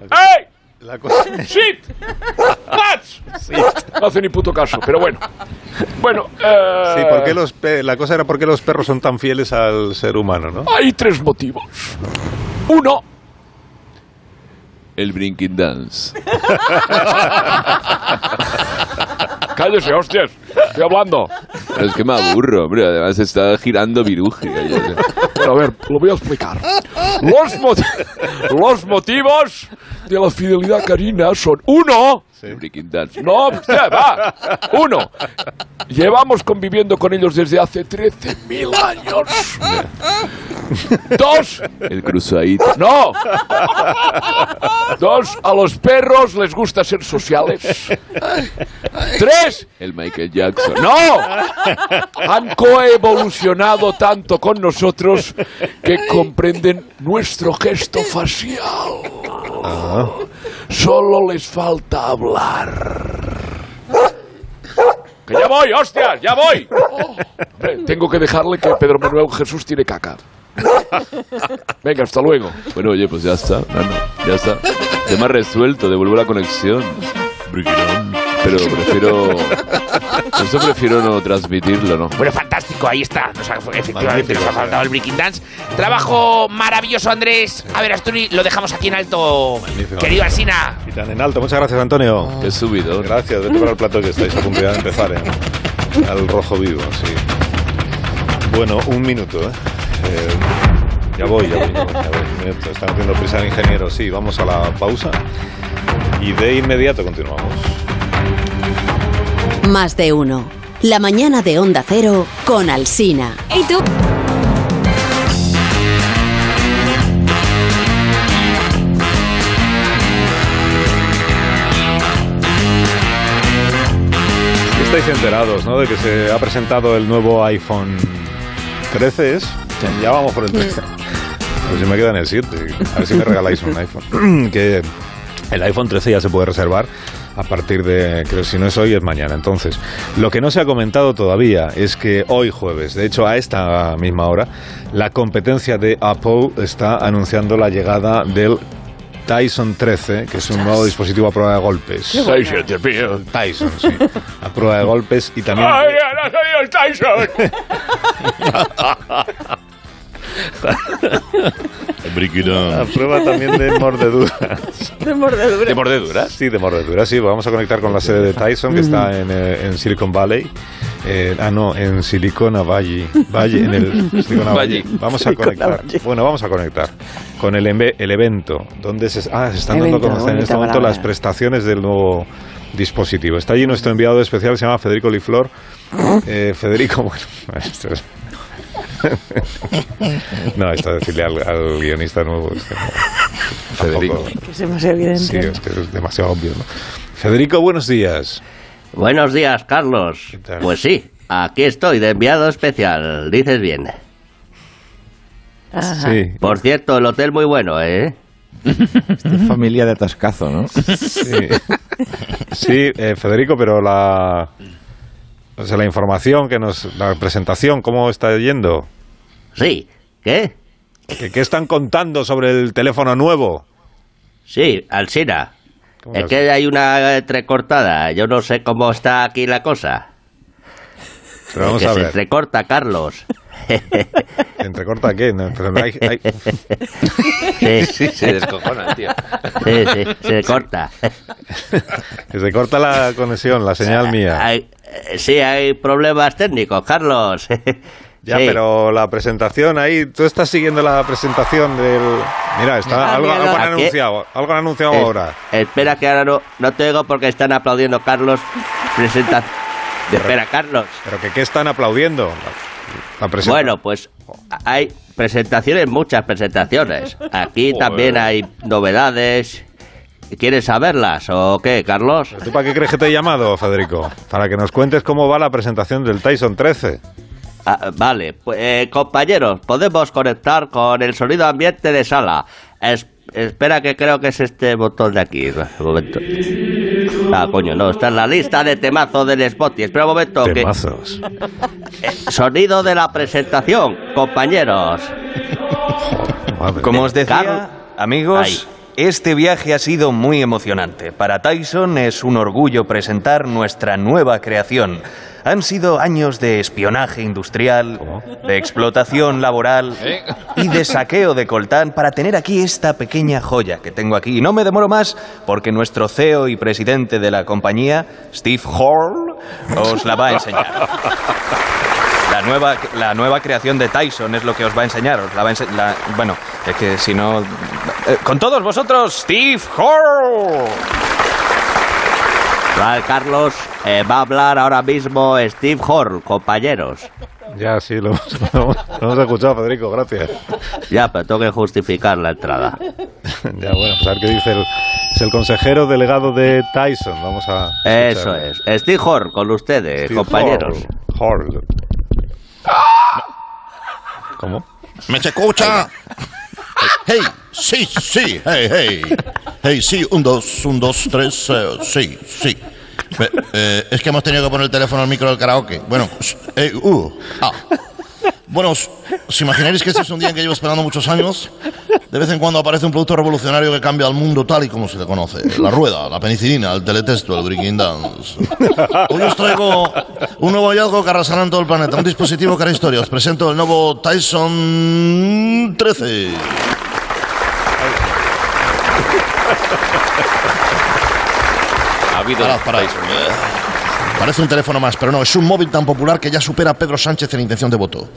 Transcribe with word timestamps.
¡Ey! 0.01 0.45
la 0.81 0.97
cosa- 0.97 1.23
¡Sit! 1.45 1.85
¡Pats! 2.65 3.21
No 4.01 4.07
hace 4.07 4.21
ni 4.21 4.29
puto 4.29 4.51
caso, 4.53 4.79
pero 4.85 4.99
bueno. 4.99 5.19
Bueno, 6.01 6.27
eh... 6.43 6.93
Sí, 6.97 7.03
¿por 7.09 7.23
qué 7.23 7.33
los 7.33 7.53
pe- 7.53 7.83
la 7.83 7.95
cosa 7.95 8.15
era 8.15 8.23
por 8.25 8.39
qué 8.39 8.45
los 8.45 8.61
perros 8.61 8.85
son 8.87 8.99
tan 8.99 9.19
fieles 9.19 9.53
al 9.53 9.93
ser 9.95 10.17
humano, 10.17 10.49
¿no? 10.51 10.65
Hay 10.75 10.91
tres 10.93 11.21
motivos. 11.21 11.63
Uno, 12.69 13.03
El 14.99 15.13
Brinking 15.13 15.55
Dance. 15.55 16.11
cállese, 19.55 19.93
hostias. 19.93 20.29
Estoy 20.67 20.83
hablando. 20.83 21.27
Pero 21.73 21.87
es 21.87 21.93
que 21.93 22.03
me 22.03 22.13
aburro, 22.13 22.65
hombre. 22.65 22.85
Además 22.85 23.17
está 23.19 23.57
girando 23.57 24.03
viruji. 24.03 24.47
Bueno, 24.49 24.95
a 25.51 25.55
ver, 25.55 25.73
lo 25.89 25.99
voy 25.99 26.09
a 26.09 26.13
explicar. 26.13 26.59
Los, 27.21 27.57
moti- 27.61 27.83
los 28.59 28.85
motivos 28.85 29.69
de 30.07 30.19
la 30.19 30.29
fidelidad 30.29 30.83
canina 30.85 31.33
son 31.33 31.61
uno. 31.65 32.23
El 32.41 32.55
Brinking 32.55 32.89
Dance. 32.89 33.21
No, 33.21 33.49
usted, 33.49 33.75
va. 33.91 34.33
Uno. 34.73 35.11
Llevamos 35.87 36.43
conviviendo 36.43 36.97
con 36.97 37.13
ellos 37.13 37.35
desde 37.35 37.59
hace 37.59 37.85
13.000 37.85 38.75
años. 38.83 39.29
Dos. 41.17 41.61
El 41.79 42.03
cruzadito. 42.03 42.65
No. 42.77 43.11
Dos. 44.99 45.37
A 45.43 45.53
los 45.53 45.77
perros 45.77 46.35
les 46.35 46.53
gusta 46.53 46.83
ser 46.83 47.03
sociales. 47.03 47.89
Tres. 49.17 49.67
El 49.79 49.93
Michael 49.93 50.31
Jackson. 50.31 50.75
¡No! 50.81 51.19
Han 52.27 52.55
coevolucionado 52.55 53.93
tanto 53.93 54.39
con 54.39 54.61
nosotros 54.61 55.33
que 55.83 56.07
comprenden 56.07 56.85
nuestro 56.99 57.53
gesto 57.53 58.01
facial. 58.03 59.01
Solo 60.69 61.31
les 61.31 61.45
falta 61.45 62.07
hablar. 62.07 63.28
¡Que 65.29 65.35
ya 65.35 65.47
voy, 65.47 65.71
hostias! 65.71 66.19
¡Ya 66.21 66.33
voy! 66.33 66.67
Hombre, 67.53 67.77
tengo 67.85 68.09
que 68.09 68.17
dejarle 68.17 68.57
que 68.57 68.67
Pedro 68.79 68.97
Manuel 68.97 69.27
Jesús 69.31 69.63
tiene 69.63 69.85
caca. 69.85 70.17
Venga, 71.83 72.03
hasta 72.03 72.19
luego. 72.19 72.49
Bueno, 72.73 72.89
oye, 72.91 73.07
pues 73.07 73.21
ya 73.21 73.33
está. 73.33 73.59
No, 73.59 73.83
no, 73.83 74.25
ya 74.27 74.33
está. 74.33 74.57
Tema 75.07 75.27
resuelto, 75.27 75.87
devuelvo 75.87 76.15
la 76.15 76.25
conexión. 76.25 76.83
Pero 78.43 78.57
prefiero. 78.57 79.29
Eso 80.43 80.59
prefiero 80.59 81.01
no 81.01 81.21
transmitirlo, 81.21 81.97
¿no? 81.97 82.09
Bueno, 82.09 82.31
fantástico, 82.31 82.87
ahí 82.87 83.01
está. 83.01 83.31
Nos 83.35 83.49
ha- 83.49 83.55
efectivamente 83.55 84.03
Magnífico, 84.03 84.39
nos 84.39 84.49
ha 84.49 84.53
faltado 84.53 84.81
el 84.83 84.89
Breaking 84.89 85.17
Dance. 85.17 85.41
Trabajo 85.75 86.47
maravilloso, 86.49 87.09
Andrés. 87.11 87.65
A 87.73 87.81
ver, 87.81 87.93
Asturi, 87.93 88.29
lo 88.29 88.43
dejamos 88.43 88.71
aquí 88.73 88.87
en 88.87 88.95
alto. 88.95 89.59
Magnífico. 89.61 89.99
Querido 89.99 90.23
Alsina. 90.23 90.77
Y 90.87 90.91
tan 90.91 91.09
en 91.11 91.21
alto. 91.21 91.41
Muchas 91.41 91.59
gracias, 91.59 91.79
Antonio. 91.81 92.29
Qué 92.41 92.51
subidón. 92.51 93.01
Gracias, 93.03 93.41
vete 93.41 93.59
para 93.59 93.71
el 93.71 93.77
plato 93.77 94.01
que 94.01 94.09
estáis 94.09 94.35
a 94.35 94.39
punto 94.41 94.61
de 94.61 94.73
empezar, 94.75 95.11
¿eh? 95.11 95.21
Al 96.09 96.27
rojo 96.27 96.55
vivo, 96.57 96.81
sí. 96.91 97.13
Bueno, 98.55 98.79
un 98.87 99.01
minuto, 99.01 99.41
¿eh? 99.41 99.51
Eh, 100.05 100.27
ya 101.17 101.25
voy, 101.25 101.47
ya 101.49 101.57
voy, 101.57 101.73
ya 101.73 101.83
voy. 101.83 101.93
ya 101.93 102.09
voy. 102.09 102.71
Están 102.71 102.89
haciendo 102.89 103.13
prisa 103.13 103.39
el 103.39 103.47
ingeniero. 103.47 103.89
Sí, 103.89 104.09
vamos 104.09 104.39
a 104.39 104.45
la 104.45 104.61
pausa. 104.71 105.11
Y 106.21 106.31
de 106.33 106.55
inmediato 106.55 107.03
continuamos. 107.03 107.43
Más 109.69 109.95
de 109.95 110.13
uno. 110.13 110.49
La 110.81 110.97
mañana 110.97 111.43
de 111.43 111.59
Onda 111.59 111.83
Cero 111.87 112.25
con 112.43 112.71
Alsina. 112.71 113.35
¿Y 113.55 113.63
tú? 113.65 113.77
Estáis 124.85 125.07
enterados, 125.07 125.63
¿no? 125.65 125.77
De 125.77 125.85
que 125.85 125.97
se 125.97 126.31
ha 126.31 126.39
presentado 126.39 126.97
el 126.97 127.07
nuevo 127.07 127.45
iPhone 127.45 127.95
13, 128.93 129.35
¿es? 129.35 129.47
Ya 130.01 130.09
vamos 130.09 130.31
por 130.31 130.45
el 130.45 130.51
13. 130.51 130.81
Pues 131.69 131.79
yo 131.79 131.85
me 131.85 131.95
quedo 131.95 132.09
en 132.09 132.15
el 132.15 132.25
7. 132.25 132.47
A 132.95 132.97
ver 132.97 133.07
si 133.07 133.13
me 133.13 133.23
regaláis 133.23 133.61
un 133.61 133.77
iPhone. 133.77 134.49
que 134.51 134.81
el 135.51 135.61
iPhone 135.61 135.87
13 135.87 136.09
ya 136.09 136.21
se 136.21 136.29
puede 136.31 136.47
reservar 136.47 136.87
a 137.39 137.43
partir 137.43 137.83
de, 137.83 138.25
creo 138.27 138.41
que 138.41 138.47
si 138.47 138.57
no 138.57 138.67
es 138.67 138.77
hoy, 138.77 138.93
es 138.93 139.01
mañana. 139.01 139.33
Entonces, 139.33 139.79
lo 140.17 140.29
que 140.29 140.41
no 140.41 140.51
se 140.51 140.59
ha 140.59 140.65
comentado 140.65 141.13
todavía 141.13 141.69
es 141.73 141.95
que 141.95 142.25
hoy 142.27 142.49
jueves, 142.49 142.95
de 142.95 143.05
hecho 143.05 143.25
a 143.25 143.37
esta 143.37 143.95
misma 143.97 144.27
hora, 144.27 144.47
la 144.91 145.09
competencia 145.09 145.77
de 145.77 145.97
Apple 146.01 146.49
está 146.57 146.97
anunciando 146.97 147.55
la 147.55 147.69
llegada 147.69 148.25
del 148.25 148.57
Tyson 149.25 149.75
13, 149.75 150.25
que 150.25 150.39
es 150.39 150.49
un 150.49 150.63
nuevo 150.65 150.83
dispositivo 150.83 151.27
a 151.27 151.31
prueba 151.31 151.53
de 151.53 151.59
golpes. 151.61 152.13
Tyson, 153.31 153.71
sí. 153.79 153.87
A 154.41 154.49
prueba 154.49 154.79
de 154.79 154.83
golpes 154.83 155.31
y 155.35 155.41
también... 155.41 155.69
¡Ay, 155.71 155.93
soy 156.31 156.41
el 156.61 156.69
Tyson! 156.69 157.29
A 162.09 162.85
prueba 162.85 163.23
también 163.23 163.57
de 163.57 163.79
mordeduras. 163.79 164.93
De 165.03 165.13
mordedura. 165.13 165.65
¿De 165.65 165.75
mordeduras? 165.75 166.31
Sí, 166.31 166.49
de 166.49 166.57
mordeduras, 166.57 167.07
sí. 167.09 167.19
Vamos 167.19 167.45
a 167.47 167.51
conectar 167.51 167.79
con 167.79 167.93
la 167.93 168.01
sede 168.01 168.21
de 168.21 168.33
Tyson, 168.33 168.73
que 168.73 168.81
está 168.81 169.17
en, 169.17 169.29
eh, 169.31 169.65
en 169.65 169.77
Silicon 169.77 170.11
Valley. 170.11 170.49
Eh, 171.05 171.35
ah, 171.39 171.51
no, 171.51 171.75
en 171.75 172.03
Silicona 172.03 172.61
Valley. 172.61 173.07
Valle, 173.33 173.59
en 173.63 173.73
el 173.73 174.09
Silicona 174.23 174.53
Valley. 174.53 174.81
Valle. 174.81 174.97
Vamos 174.99 175.25
a 175.27 175.33
conectar. 175.33 175.83
Bueno, 176.03 176.23
vamos 176.23 176.43
a 176.43 176.49
conectar 176.49 176.89
con 177.39 177.55
el, 177.55 177.67
el 177.67 178.11
evento, 178.11 178.65
donde 178.81 179.09
se, 179.09 179.29
ah, 179.31 179.49
se 179.51 179.59
están 179.59 179.79
dando 179.79 179.95
a 179.95 179.99
Evento, 179.99 180.09
conocer 180.09 180.35
en 180.35 180.39
este 180.41 180.53
momento 180.55 180.73
palabra. 180.73 180.89
las 180.89 180.99
prestaciones 180.99 181.63
del 181.63 181.81
nuevo 181.81 182.25
dispositivo. 182.73 183.37
Está 183.37 183.53
allí 183.53 183.65
nuestro 183.67 183.91
enviado 183.91 184.19
especial, 184.21 184.57
se 184.57 184.65
llama 184.65 184.77
Federico 184.77 185.09
Liflor. 185.09 185.49
Eh, 186.27 186.53
Federico, 186.55 187.03
bueno, 187.03 187.23
esto 187.55 187.89
es- 187.93 188.03
no, 190.57 190.71
esto 190.71 190.93
decirle 190.93 191.23
al, 191.23 191.47
al 191.47 191.79
guionista 191.79 192.23
nuevo. 192.23 192.51
es 192.53 192.63
que 192.63 192.75
no, 192.75 192.81
Federico. 193.75 194.25
Que 194.45 194.51
es 194.51 194.57
demasiado 194.57 194.95
evidente. 194.95 195.19
Sí, 195.19 195.37
es 195.37 195.59
que 195.59 195.69
es 195.69 195.91
demasiado 195.91 196.31
obvio. 196.31 196.51
¿no? 196.57 196.63
Federico, 197.13 197.61
buenos 197.61 197.87
días. 197.87 198.41
Buenos 198.93 199.33
días, 199.33 199.63
Carlos. 199.65 200.37
Pues 200.61 200.81
sí, 200.81 201.11
aquí 201.27 201.63
estoy 201.63 201.99
de 201.99 202.09
enviado 202.09 202.47
especial, 202.47 203.29
dices 203.31 203.59
bien. 203.61 203.87
Ajá. 205.71 205.95
Sí, 206.11 206.31
Por 206.39 206.57
cierto, 206.59 206.97
el 206.97 207.05
hotel 207.05 207.31
muy 207.31 207.45
bueno, 207.45 207.79
¿eh? 207.81 208.15
Familia 209.47 209.85
de 209.85 209.91
atascazo, 209.91 210.49
¿no? 210.49 210.67
sí, 210.67 211.47
Sí, 212.51 212.91
eh, 212.97 213.15
Federico, 213.15 213.55
pero 213.55 213.79
la, 213.79 214.49
o 215.59 215.65
sea, 215.65 215.77
la 215.77 215.85
información 215.85 216.47
que 216.49 216.57
nos, 216.59 216.95
la 216.97 217.15
presentación, 217.15 217.81
¿cómo 217.81 218.09
está 218.09 218.35
yendo? 218.37 218.87
Sí, 219.53 219.87
¿qué? 220.23 220.53
¿Qué, 221.07 221.31
qué 221.31 221.39
están 221.41 221.67
contando 221.67 222.23
sobre 222.23 222.51
el 222.51 222.73
teléfono 222.73 223.15
nuevo? 223.15 223.65
Sí, 224.45 224.85
Alsina. 224.89 225.51
¿Cómo 226.03 226.15
Es 226.15 226.23
que 226.23 226.29
que 226.29 226.49
hay 226.51 226.65
una 226.65 227.17
entrecortada, 227.17 228.11
yo 228.13 228.25
no 228.25 228.41
sé 228.41 228.63
cómo 228.63 228.89
está 228.91 229.23
aquí 229.25 229.45
la 229.47 229.61
cosa. 229.61 230.07
Pero 231.53 231.65
vamos 231.65 231.81
que 231.81 231.87
a 231.87 231.93
se 231.93 231.99
ver. 231.99 232.05
entrecorta, 232.07 232.63
Carlos. 232.63 233.25
¿Entrecorta 234.59 235.13
qué? 235.13 235.33
No, 235.33 235.49
pero 235.55 235.71
no 235.71 235.83
hay- 235.83 235.97
hay- 236.01 236.19
Sí, 237.59 237.85
Sí, 237.93 238.07
se 238.09 238.33
descojona, 238.33 238.95
tío. 238.95 239.09
sí, 239.65 239.83
sí, 239.93 240.03
se 240.21 240.43
corta. 240.43 240.89
que 242.31 242.39
se 242.39 242.51
corta 242.51 242.79
la 242.79 243.13
conexión, 243.15 243.65
la 243.65 243.75
señal 243.75 244.11
mía. 244.11 244.37
Hay- 244.43 244.59
eh, 244.59 244.69
sí, 245.17 245.39
hay 245.39 245.73
problemas 245.73 246.35
técnicos, 246.35 246.83
Carlos. 246.83 247.47
Ya, 248.21 248.37
Sí. 248.37 248.43
pero 248.47 248.91
la 248.91 249.09
presentación 249.09 249.77
ahí, 249.77 250.05
tú 250.05 250.25
estás 250.25 250.49
siguiendo 250.49 250.81
la 250.81 251.01
presentación 251.07 251.77
del... 251.77 252.01
Mira, 252.59 252.77
está 252.79 253.13
Ah, 253.13 253.15
algo, 253.15 253.31
han 253.31 253.61
anunciado, 253.61 254.25
algo 254.33 254.51
han 254.51 254.57
anunciado 254.59 254.91
Es- 254.93 254.99
ahora. 254.99 255.33
Espera 255.53 255.95
que 255.95 256.05
ahora 256.09 256.25
no, 256.25 256.41
no 256.59 256.73
te 256.73 256.89
oigo 256.89 257.05
porque 257.05 257.29
están 257.29 257.53
aplaudiendo 257.53 258.01
Carlos. 258.01 258.41
Presenta. 258.97 259.41
Espera, 260.11 260.45
Carlos. 260.51 260.85
Pero 261.05 261.21
que 261.21 261.29
qué 261.31 261.41
están 261.41 261.69
aplaudiendo. 261.69 262.25
La, 262.25 263.25
la 263.25 263.31
presenta- 263.31 263.51
Bueno, 263.55 263.81
pues 263.81 264.09
hay 264.65 264.91
presentaciones, 265.15 265.87
muchas 265.87 266.23
presentaciones. 266.25 267.15
Aquí 267.31 267.71
también 267.79 268.17
hay 268.17 268.45
novedades. 268.65 269.63
¿Quieres 270.37 270.65
saberlas 270.65 271.27
o 271.29 271.59
qué, 271.61 271.83
Carlos? 271.83 272.35
¿Tú 272.43 272.51
para 272.51 272.65
qué 272.67 272.73
crees 272.73 272.91
que 272.91 272.97
te 272.97 273.07
he 273.07 273.11
llamado, 273.11 273.57
Federico? 273.57 274.09
Para 274.29 274.47
que 274.47 274.55
nos 274.57 274.71
cuentes 274.71 275.01
cómo 275.03 275.27
va 275.27 275.39
la 275.39 275.49
presentación 275.49 276.03
del 276.03 276.21
Tyson 276.21 276.55
13. 276.55 277.01
Ah, 277.65 277.91
vale, 277.95 278.33
pues, 278.33 278.57
eh, 278.59 278.89
compañeros, 278.91 279.59
podemos 279.65 280.11
conectar 280.11 280.69
con 280.69 281.01
el 281.01 281.13
sonido 281.13 281.45
ambiente 281.45 281.91
de 281.91 282.03
sala. 282.03 282.45
Es- 282.79 283.05
espera 283.33 283.81
que 283.81 283.95
creo 283.95 284.19
que 284.19 284.29
es 284.29 284.39
este 284.39 284.75
botón 284.75 285.13
de 285.13 285.19
aquí. 285.19 285.49
Un 285.49 285.85
momento. 285.85 286.19
Ah, 287.33 287.47
coño, 287.51 287.75
no, 287.75 287.89
está 287.89 288.07
en 288.07 288.15
la 288.15 288.25
lista 288.27 288.63
de 288.63 288.75
temazos 288.77 289.27
del 289.27 289.41
Spotify. 289.41 289.83
Espera 289.83 290.05
un 290.05 290.11
momento. 290.11 290.43
que- 290.45 290.53
Temazos. 290.53 291.19
eh, 292.01 292.11
sonido 292.29 292.81
de 292.81 292.95
la 292.95 293.11
presentación, 293.11 293.97
compañeros. 294.15 295.01
Como 296.81 297.03
os 297.03 297.13
decía, 297.13 297.69
amigos, 297.97 298.41
Ay. 298.45 298.59
Este 299.07 299.33
viaje 299.33 299.73
ha 299.73 299.79
sido 299.79 300.11
muy 300.11 300.41
emocionante. 300.41 301.13
Para 301.13 301.39
Tyson 301.39 301.97
es 301.97 302.21
un 302.21 302.35
orgullo 302.35 302.83
presentar 302.83 303.47
nuestra 303.47 303.95
nueva 303.95 304.39
creación. 304.39 305.01
Han 305.45 305.61
sido 305.61 306.01
años 306.01 306.41
de 306.41 306.59
espionaje 306.59 307.21
industrial, 307.21 307.97
de 308.45 308.57
explotación 308.57 309.39
laboral 309.39 309.95
y 310.57 310.67
de 310.67 310.83
saqueo 310.83 311.33
de 311.33 311.47
coltán 311.47 311.93
para 311.93 312.11
tener 312.11 312.35
aquí 312.35 312.61
esta 312.61 312.91
pequeña 312.93 313.39
joya 313.39 313.77
que 313.77 313.91
tengo 313.91 314.17
aquí. 314.17 314.39
Y 314.39 314.41
no 314.41 314.51
me 314.51 314.65
demoro 314.65 314.89
más 314.89 315.15
porque 315.45 315.71
nuestro 315.71 316.09
CEO 316.09 316.49
y 316.49 316.57
presidente 316.57 317.19
de 317.19 317.31
la 317.31 317.45
compañía, 317.45 318.05
Steve 318.33 318.63
Hall, 318.65 319.37
os 319.77 320.03
la 320.03 320.15
va 320.15 320.27
a 320.27 320.31
enseñar. 320.33 320.89
La 322.31 322.41
nueva, 322.43 322.75
la 322.95 323.13
nueva 323.13 323.39
creación 323.39 323.77
de 323.77 323.89
Tyson 323.89 324.35
es 324.35 324.43
lo 324.43 324.55
que 324.55 324.63
os 324.65 324.77
va 324.77 324.81
a 324.81 324.85
enseñar. 324.85 325.19
Os 325.19 325.33
la 325.35 325.43
va 325.43 325.49
a 325.49 325.53
ense- 325.53 325.69
la- 325.71 325.95
bueno, 326.15 326.35
es 326.65 326.75
que 326.75 326.97
si 326.97 327.13
no... 327.13 327.39
eh, 327.41 328.17
con 328.23 328.37
todos 328.39 328.61
vosotros, 328.61 329.13
Steve 329.13 329.59
Hall. 329.77 330.65
Vale, 332.77 333.01
Carlos, 333.05 333.53
eh, 333.83 334.03
va 334.09 334.17
a 334.17 334.21
hablar 334.21 334.57
ahora 334.57 334.81
mismo 334.81 335.37
Steve 335.49 335.81
Hall, 335.85 336.21
compañeros. 336.23 337.01
Ya, 337.57 337.79
sí, 337.81 337.95
lo, 337.95 338.11
lo- 338.53 338.73
lo 338.73 338.75
hemos 339.01 339.17
escuchado, 339.19 339.55
Federico, 339.55 339.89
gracias. 339.89 340.29
Ya, 340.89 341.11
pero 341.11 341.25
tengo 341.25 341.41
que 341.41 341.49
justificar 341.51 342.17
la 342.17 342.31
entrada. 342.31 342.77
Ya, 343.57 343.71
bueno, 343.71 343.95
pues 343.97 344.07
a 344.07 344.09
ver 344.11 344.19
qué 344.19 344.27
dice 344.31 344.51
el, 344.51 344.65
es 345.15 345.21
el 345.21 345.31
consejero 345.31 345.87
delegado 345.87 346.33
de 346.33 346.61
Tyson. 346.73 347.13
Vamos 347.23 347.45
a... 347.47 347.69
Eso 347.85 348.35
escuchar. 348.35 348.73
es. 348.75 348.81
Steve 348.81 348.99
Hall, 349.01 349.31
con 349.31 349.49
ustedes, 349.51 350.05
Steve 350.05 350.15
compañeros. 350.15 350.77
Hall. 351.19 351.45
Hall. 351.47 351.63
¿Cómo? 354.39 354.65
¿Me 355.09 355.21
se 355.21 355.29
escucha? 355.29 355.89
Hey, 357.05 357.19
sí, 357.51 357.85
sí, 358.01 358.41
hey, 358.45 358.69
hey. 358.71 359.01
Hey, 359.61 359.81
sí, 359.81 360.05
un, 360.11 360.23
dos, 360.23 360.63
un, 360.65 360.79
dos, 360.79 361.07
tres, 361.11 361.47
eh, 361.49 361.77
sí, 361.83 362.17
sí. 362.25 362.57
Eh, 363.51 363.87
es 363.91 364.01
que 364.01 364.09
hemos 364.09 364.23
tenido 364.23 364.45
que 364.45 364.49
poner 364.49 364.65
el 364.65 364.71
teléfono 364.71 365.01
al 365.01 365.09
micro 365.09 365.27
del 365.29 365.37
karaoke. 365.37 365.81
Bueno, 365.89 366.07
s- 366.21 366.37
eh, 366.55 366.71
uh, 366.73 367.19
ah. 367.41 367.51
Bueno, 368.49 368.71
os, 368.71 368.89
os 369.29 369.41
imagináis 369.41 369.83
que 369.83 369.93
este 369.93 370.01
es 370.01 370.09
un 370.09 370.17
día 370.19 370.33
que 370.33 370.41
llevo 370.41 370.53
esperando 370.53 370.81
muchos 370.81 371.07
años. 371.07 371.51
De 372.09 372.17
vez 372.17 372.29
en 372.31 372.39
cuando 372.39 372.57
aparece 372.57 372.87
un 372.87 372.91
producto 372.91 373.15
revolucionario 373.15 373.71
que 373.71 373.79
cambia 373.79 374.07
al 374.07 374.15
mundo 374.15 374.43
tal 374.43 374.63
y 374.63 374.69
como 374.69 374.87
se 374.89 374.97
le 374.97 375.05
conoce. 375.05 375.37
La 375.61 375.69
rueda, 375.69 376.09
la 376.09 376.19
penicilina, 376.19 376.73
el 376.73 376.83
teletexto, 376.83 377.37
el 377.37 377.45
breaking 377.45 377.77
dance. 377.77 378.39
Hoy 379.09 379.21
os 379.21 379.35
traigo 379.35 379.93
un 380.39 380.51
nuevo 380.51 380.69
hallazgo 380.69 381.03
que 381.03 381.09
arrasará 381.11 381.43
en 381.43 381.51
todo 381.51 381.61
el 381.61 381.67
planeta. 381.67 381.97
Un 381.97 382.03
dispositivo 382.03 382.57
que 382.57 382.63
hará 382.63 382.71
historia. 382.71 382.99
Os 383.01 383.09
presento 383.09 383.51
el 383.51 383.57
nuevo 383.57 383.99
Tyson 384.01 385.75
13. 385.77 386.31
Ha 392.15 392.19
habido 392.19 392.39
Parad, 392.39 392.59
parad. 392.65 393.68
Parece 394.19 394.41
un 394.41 394.49
teléfono 394.49 394.81
más, 394.81 394.97
pero 394.97 395.13
no, 395.13 395.21
es 395.21 395.33
un 395.37 395.45
móvil 395.45 395.69
tan 395.71 395.85
popular 395.85 396.19
que 396.19 396.29
ya 396.29 396.41
supera 396.41 396.71
a 396.71 396.73
Pedro 396.73 396.97
Sánchez 396.97 397.33
en 397.33 397.39
intención 397.39 397.71
de 397.71 397.77
voto. 397.77 398.09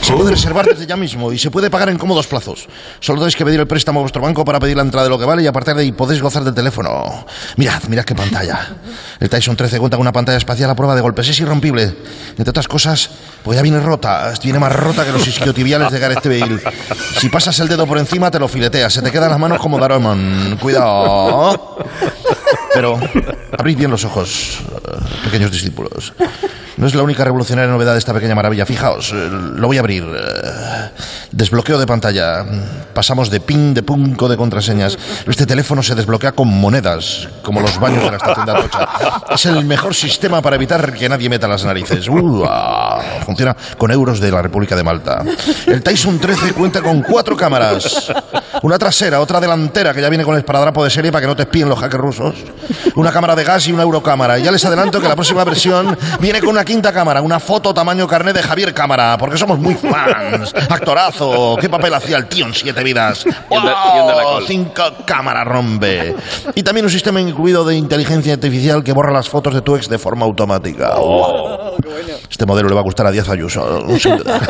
Se 0.00 0.14
puede 0.14 0.30
reservar 0.30 0.64
desde 0.64 0.86
ya 0.86 0.96
mismo 0.96 1.32
y 1.32 1.38
se 1.38 1.50
puede 1.50 1.68
pagar 1.68 1.90
en 1.90 1.98
cómodos 1.98 2.26
plazos. 2.26 2.66
Solo 2.98 3.20
tenéis 3.20 3.36
que 3.36 3.44
pedir 3.44 3.60
el 3.60 3.66
préstamo 3.66 4.00
a 4.00 4.02
vuestro 4.02 4.22
banco 4.22 4.42
para 4.42 4.58
pedir 4.58 4.76
la 4.76 4.82
entrada 4.82 5.04
de 5.04 5.10
lo 5.10 5.18
que 5.18 5.26
vale 5.26 5.42
y 5.42 5.46
a 5.46 5.52
partir 5.52 5.74
de 5.74 5.82
ahí 5.82 5.92
podéis 5.92 6.22
gozar 6.22 6.44
del 6.44 6.54
teléfono. 6.54 7.26
Mirad, 7.56 7.82
mirad 7.88 8.04
qué 8.04 8.14
pantalla. 8.14 8.70
El 9.20 9.28
Tyson 9.28 9.54
13 9.54 9.78
cuenta 9.78 9.98
con 9.98 10.02
una 10.02 10.12
pantalla 10.12 10.38
espacial 10.38 10.70
a 10.70 10.74
prueba 10.74 10.94
de 10.94 11.02
golpes, 11.02 11.28
es 11.28 11.38
irrompible. 11.40 11.94
Entre 12.30 12.48
otras 12.50 12.66
cosas, 12.66 13.10
pues 13.44 13.56
ya 13.56 13.62
viene 13.62 13.80
rota, 13.80 14.32
viene 14.42 14.58
más 14.58 14.74
rota 14.74 15.04
que 15.04 15.12
los 15.12 15.28
isquiotibiales 15.28 15.92
de 15.92 15.98
Gareth 15.98 16.24
Bale. 16.24 16.60
Si 17.18 17.28
pasas 17.28 17.58
el 17.60 17.68
dedo 17.68 17.86
por 17.86 17.98
encima 17.98 18.30
te 18.30 18.38
lo 18.38 18.48
fileteas, 18.48 18.94
se 18.94 19.02
te 19.02 19.12
quedan 19.12 19.28
las 19.28 19.38
manos 19.38 19.58
como 19.58 19.78
Daroman. 19.78 20.56
Cuidado. 20.58 21.76
Pero 22.74 22.98
abrid 23.58 23.76
bien 23.76 23.90
los 23.90 24.04
ojos, 24.04 24.60
eh, 24.60 24.96
pequeños 25.24 25.50
discípulos. 25.50 26.12
No 26.76 26.86
es 26.86 26.94
la 26.94 27.02
única 27.02 27.24
revolucionaria 27.24 27.70
novedad 27.70 27.92
de 27.92 27.98
esta 27.98 28.14
pequeña 28.14 28.34
maravilla. 28.34 28.64
Fijaos, 28.64 29.12
eh, 29.12 29.28
lo 29.56 29.66
voy 29.66 29.76
a 29.76 29.80
abrir. 29.80 30.02
eh, 30.04 30.90
Desbloqueo 31.32 31.78
de 31.78 31.86
pantalla. 31.86 32.44
Pasamos 32.94 33.30
de 33.30 33.40
pin, 33.40 33.74
de 33.74 33.82
punco, 33.82 34.28
de 34.28 34.36
contraseñas. 34.36 34.98
Este 35.26 35.46
teléfono 35.46 35.82
se 35.82 35.94
desbloquea 35.94 36.32
con 36.32 36.48
monedas, 36.48 37.28
como 37.42 37.60
los 37.60 37.78
baños 37.78 38.02
de 38.02 38.10
la 38.10 38.16
estación 38.16 38.46
de 38.46 38.52
Atocha. 38.52 38.88
Es 39.34 39.46
el 39.46 39.64
mejor 39.64 39.94
sistema 39.94 40.40
para 40.42 40.56
evitar 40.56 40.92
que 40.92 41.08
nadie 41.08 41.28
meta 41.28 41.46
las 41.46 41.64
narices. 41.64 42.08
Uh, 42.08 42.44
ah, 42.48 43.00
funciona 43.24 43.56
con 43.78 43.90
euros 43.90 44.18
de 44.20 44.30
la 44.30 44.42
República 44.42 44.74
de 44.74 44.82
Malta. 44.82 45.22
El 45.66 45.82
Tyson 45.82 46.18
13 46.18 46.52
cuenta 46.54 46.80
con 46.82 47.02
cuatro 47.02 47.36
cámaras. 47.36 48.12
Una 48.62 48.78
trasera, 48.78 49.20
otra 49.20 49.40
delantera 49.40 49.94
que 49.94 50.00
ya 50.00 50.08
viene 50.08 50.24
con 50.24 50.34
el 50.34 50.40
esparadrapo 50.40 50.84
de 50.84 50.90
serie 50.90 51.10
para 51.10 51.22
que 51.22 51.26
no 51.26 51.36
te 51.36 51.42
espíen 51.42 51.68
los 51.68 51.78
hackers 51.78 52.02
rusos. 52.02 52.34
Una 52.94 53.10
cámara 53.10 53.34
de 53.34 53.44
gas 53.44 53.66
y 53.68 53.72
una 53.72 53.82
eurocámara. 53.82 54.38
Y 54.38 54.42
ya 54.42 54.52
les 54.52 54.64
adelanto 54.64 55.00
que 55.00 55.08
la 55.08 55.14
próxima 55.14 55.44
versión 55.44 55.96
viene 56.20 56.40
con 56.40 56.50
una 56.50 56.64
quinta 56.64 56.92
cámara, 56.92 57.22
una 57.22 57.40
foto 57.40 57.72
tamaño 57.72 58.06
carnet 58.06 58.36
de 58.36 58.42
Javier 58.42 58.74
Cámara, 58.74 59.16
porque 59.18 59.38
somos 59.38 59.58
muy 59.58 59.74
fans. 59.74 60.52
Actorazo, 60.68 61.56
qué 61.60 61.68
papel 61.68 61.94
hacía 61.94 62.18
el 62.18 62.26
tío 62.26 62.46
en 62.46 62.54
Siete 62.54 62.84
Vidas. 62.84 63.24
¡Wow! 63.48 64.42
Cinco 64.46 64.82
cámaras 65.06 65.46
rompe. 65.46 66.14
Y 66.54 66.62
también 66.62 66.84
un 66.84 66.90
sistema 66.92 67.20
incluido 67.20 67.64
de 67.64 67.76
inteligencia 67.76 68.34
artificial 68.34 68.84
que 68.84 68.92
borra 68.92 69.12
las 69.12 69.28
fotos 69.28 69.54
de 69.54 69.62
tu 69.62 69.76
ex 69.76 69.88
de 69.88 69.98
forma 69.98 70.26
automática. 70.26 70.94
Oh. 70.96 71.76
Este 72.30 72.46
modelo 72.46 72.68
le 72.68 72.74
va 72.74 72.80
a 72.80 72.84
gustar 72.84 73.06
a 73.06 73.10
Díaz 73.10 73.28
Ayuso, 73.28 73.84
sin 73.98 74.16
duda. 74.16 74.40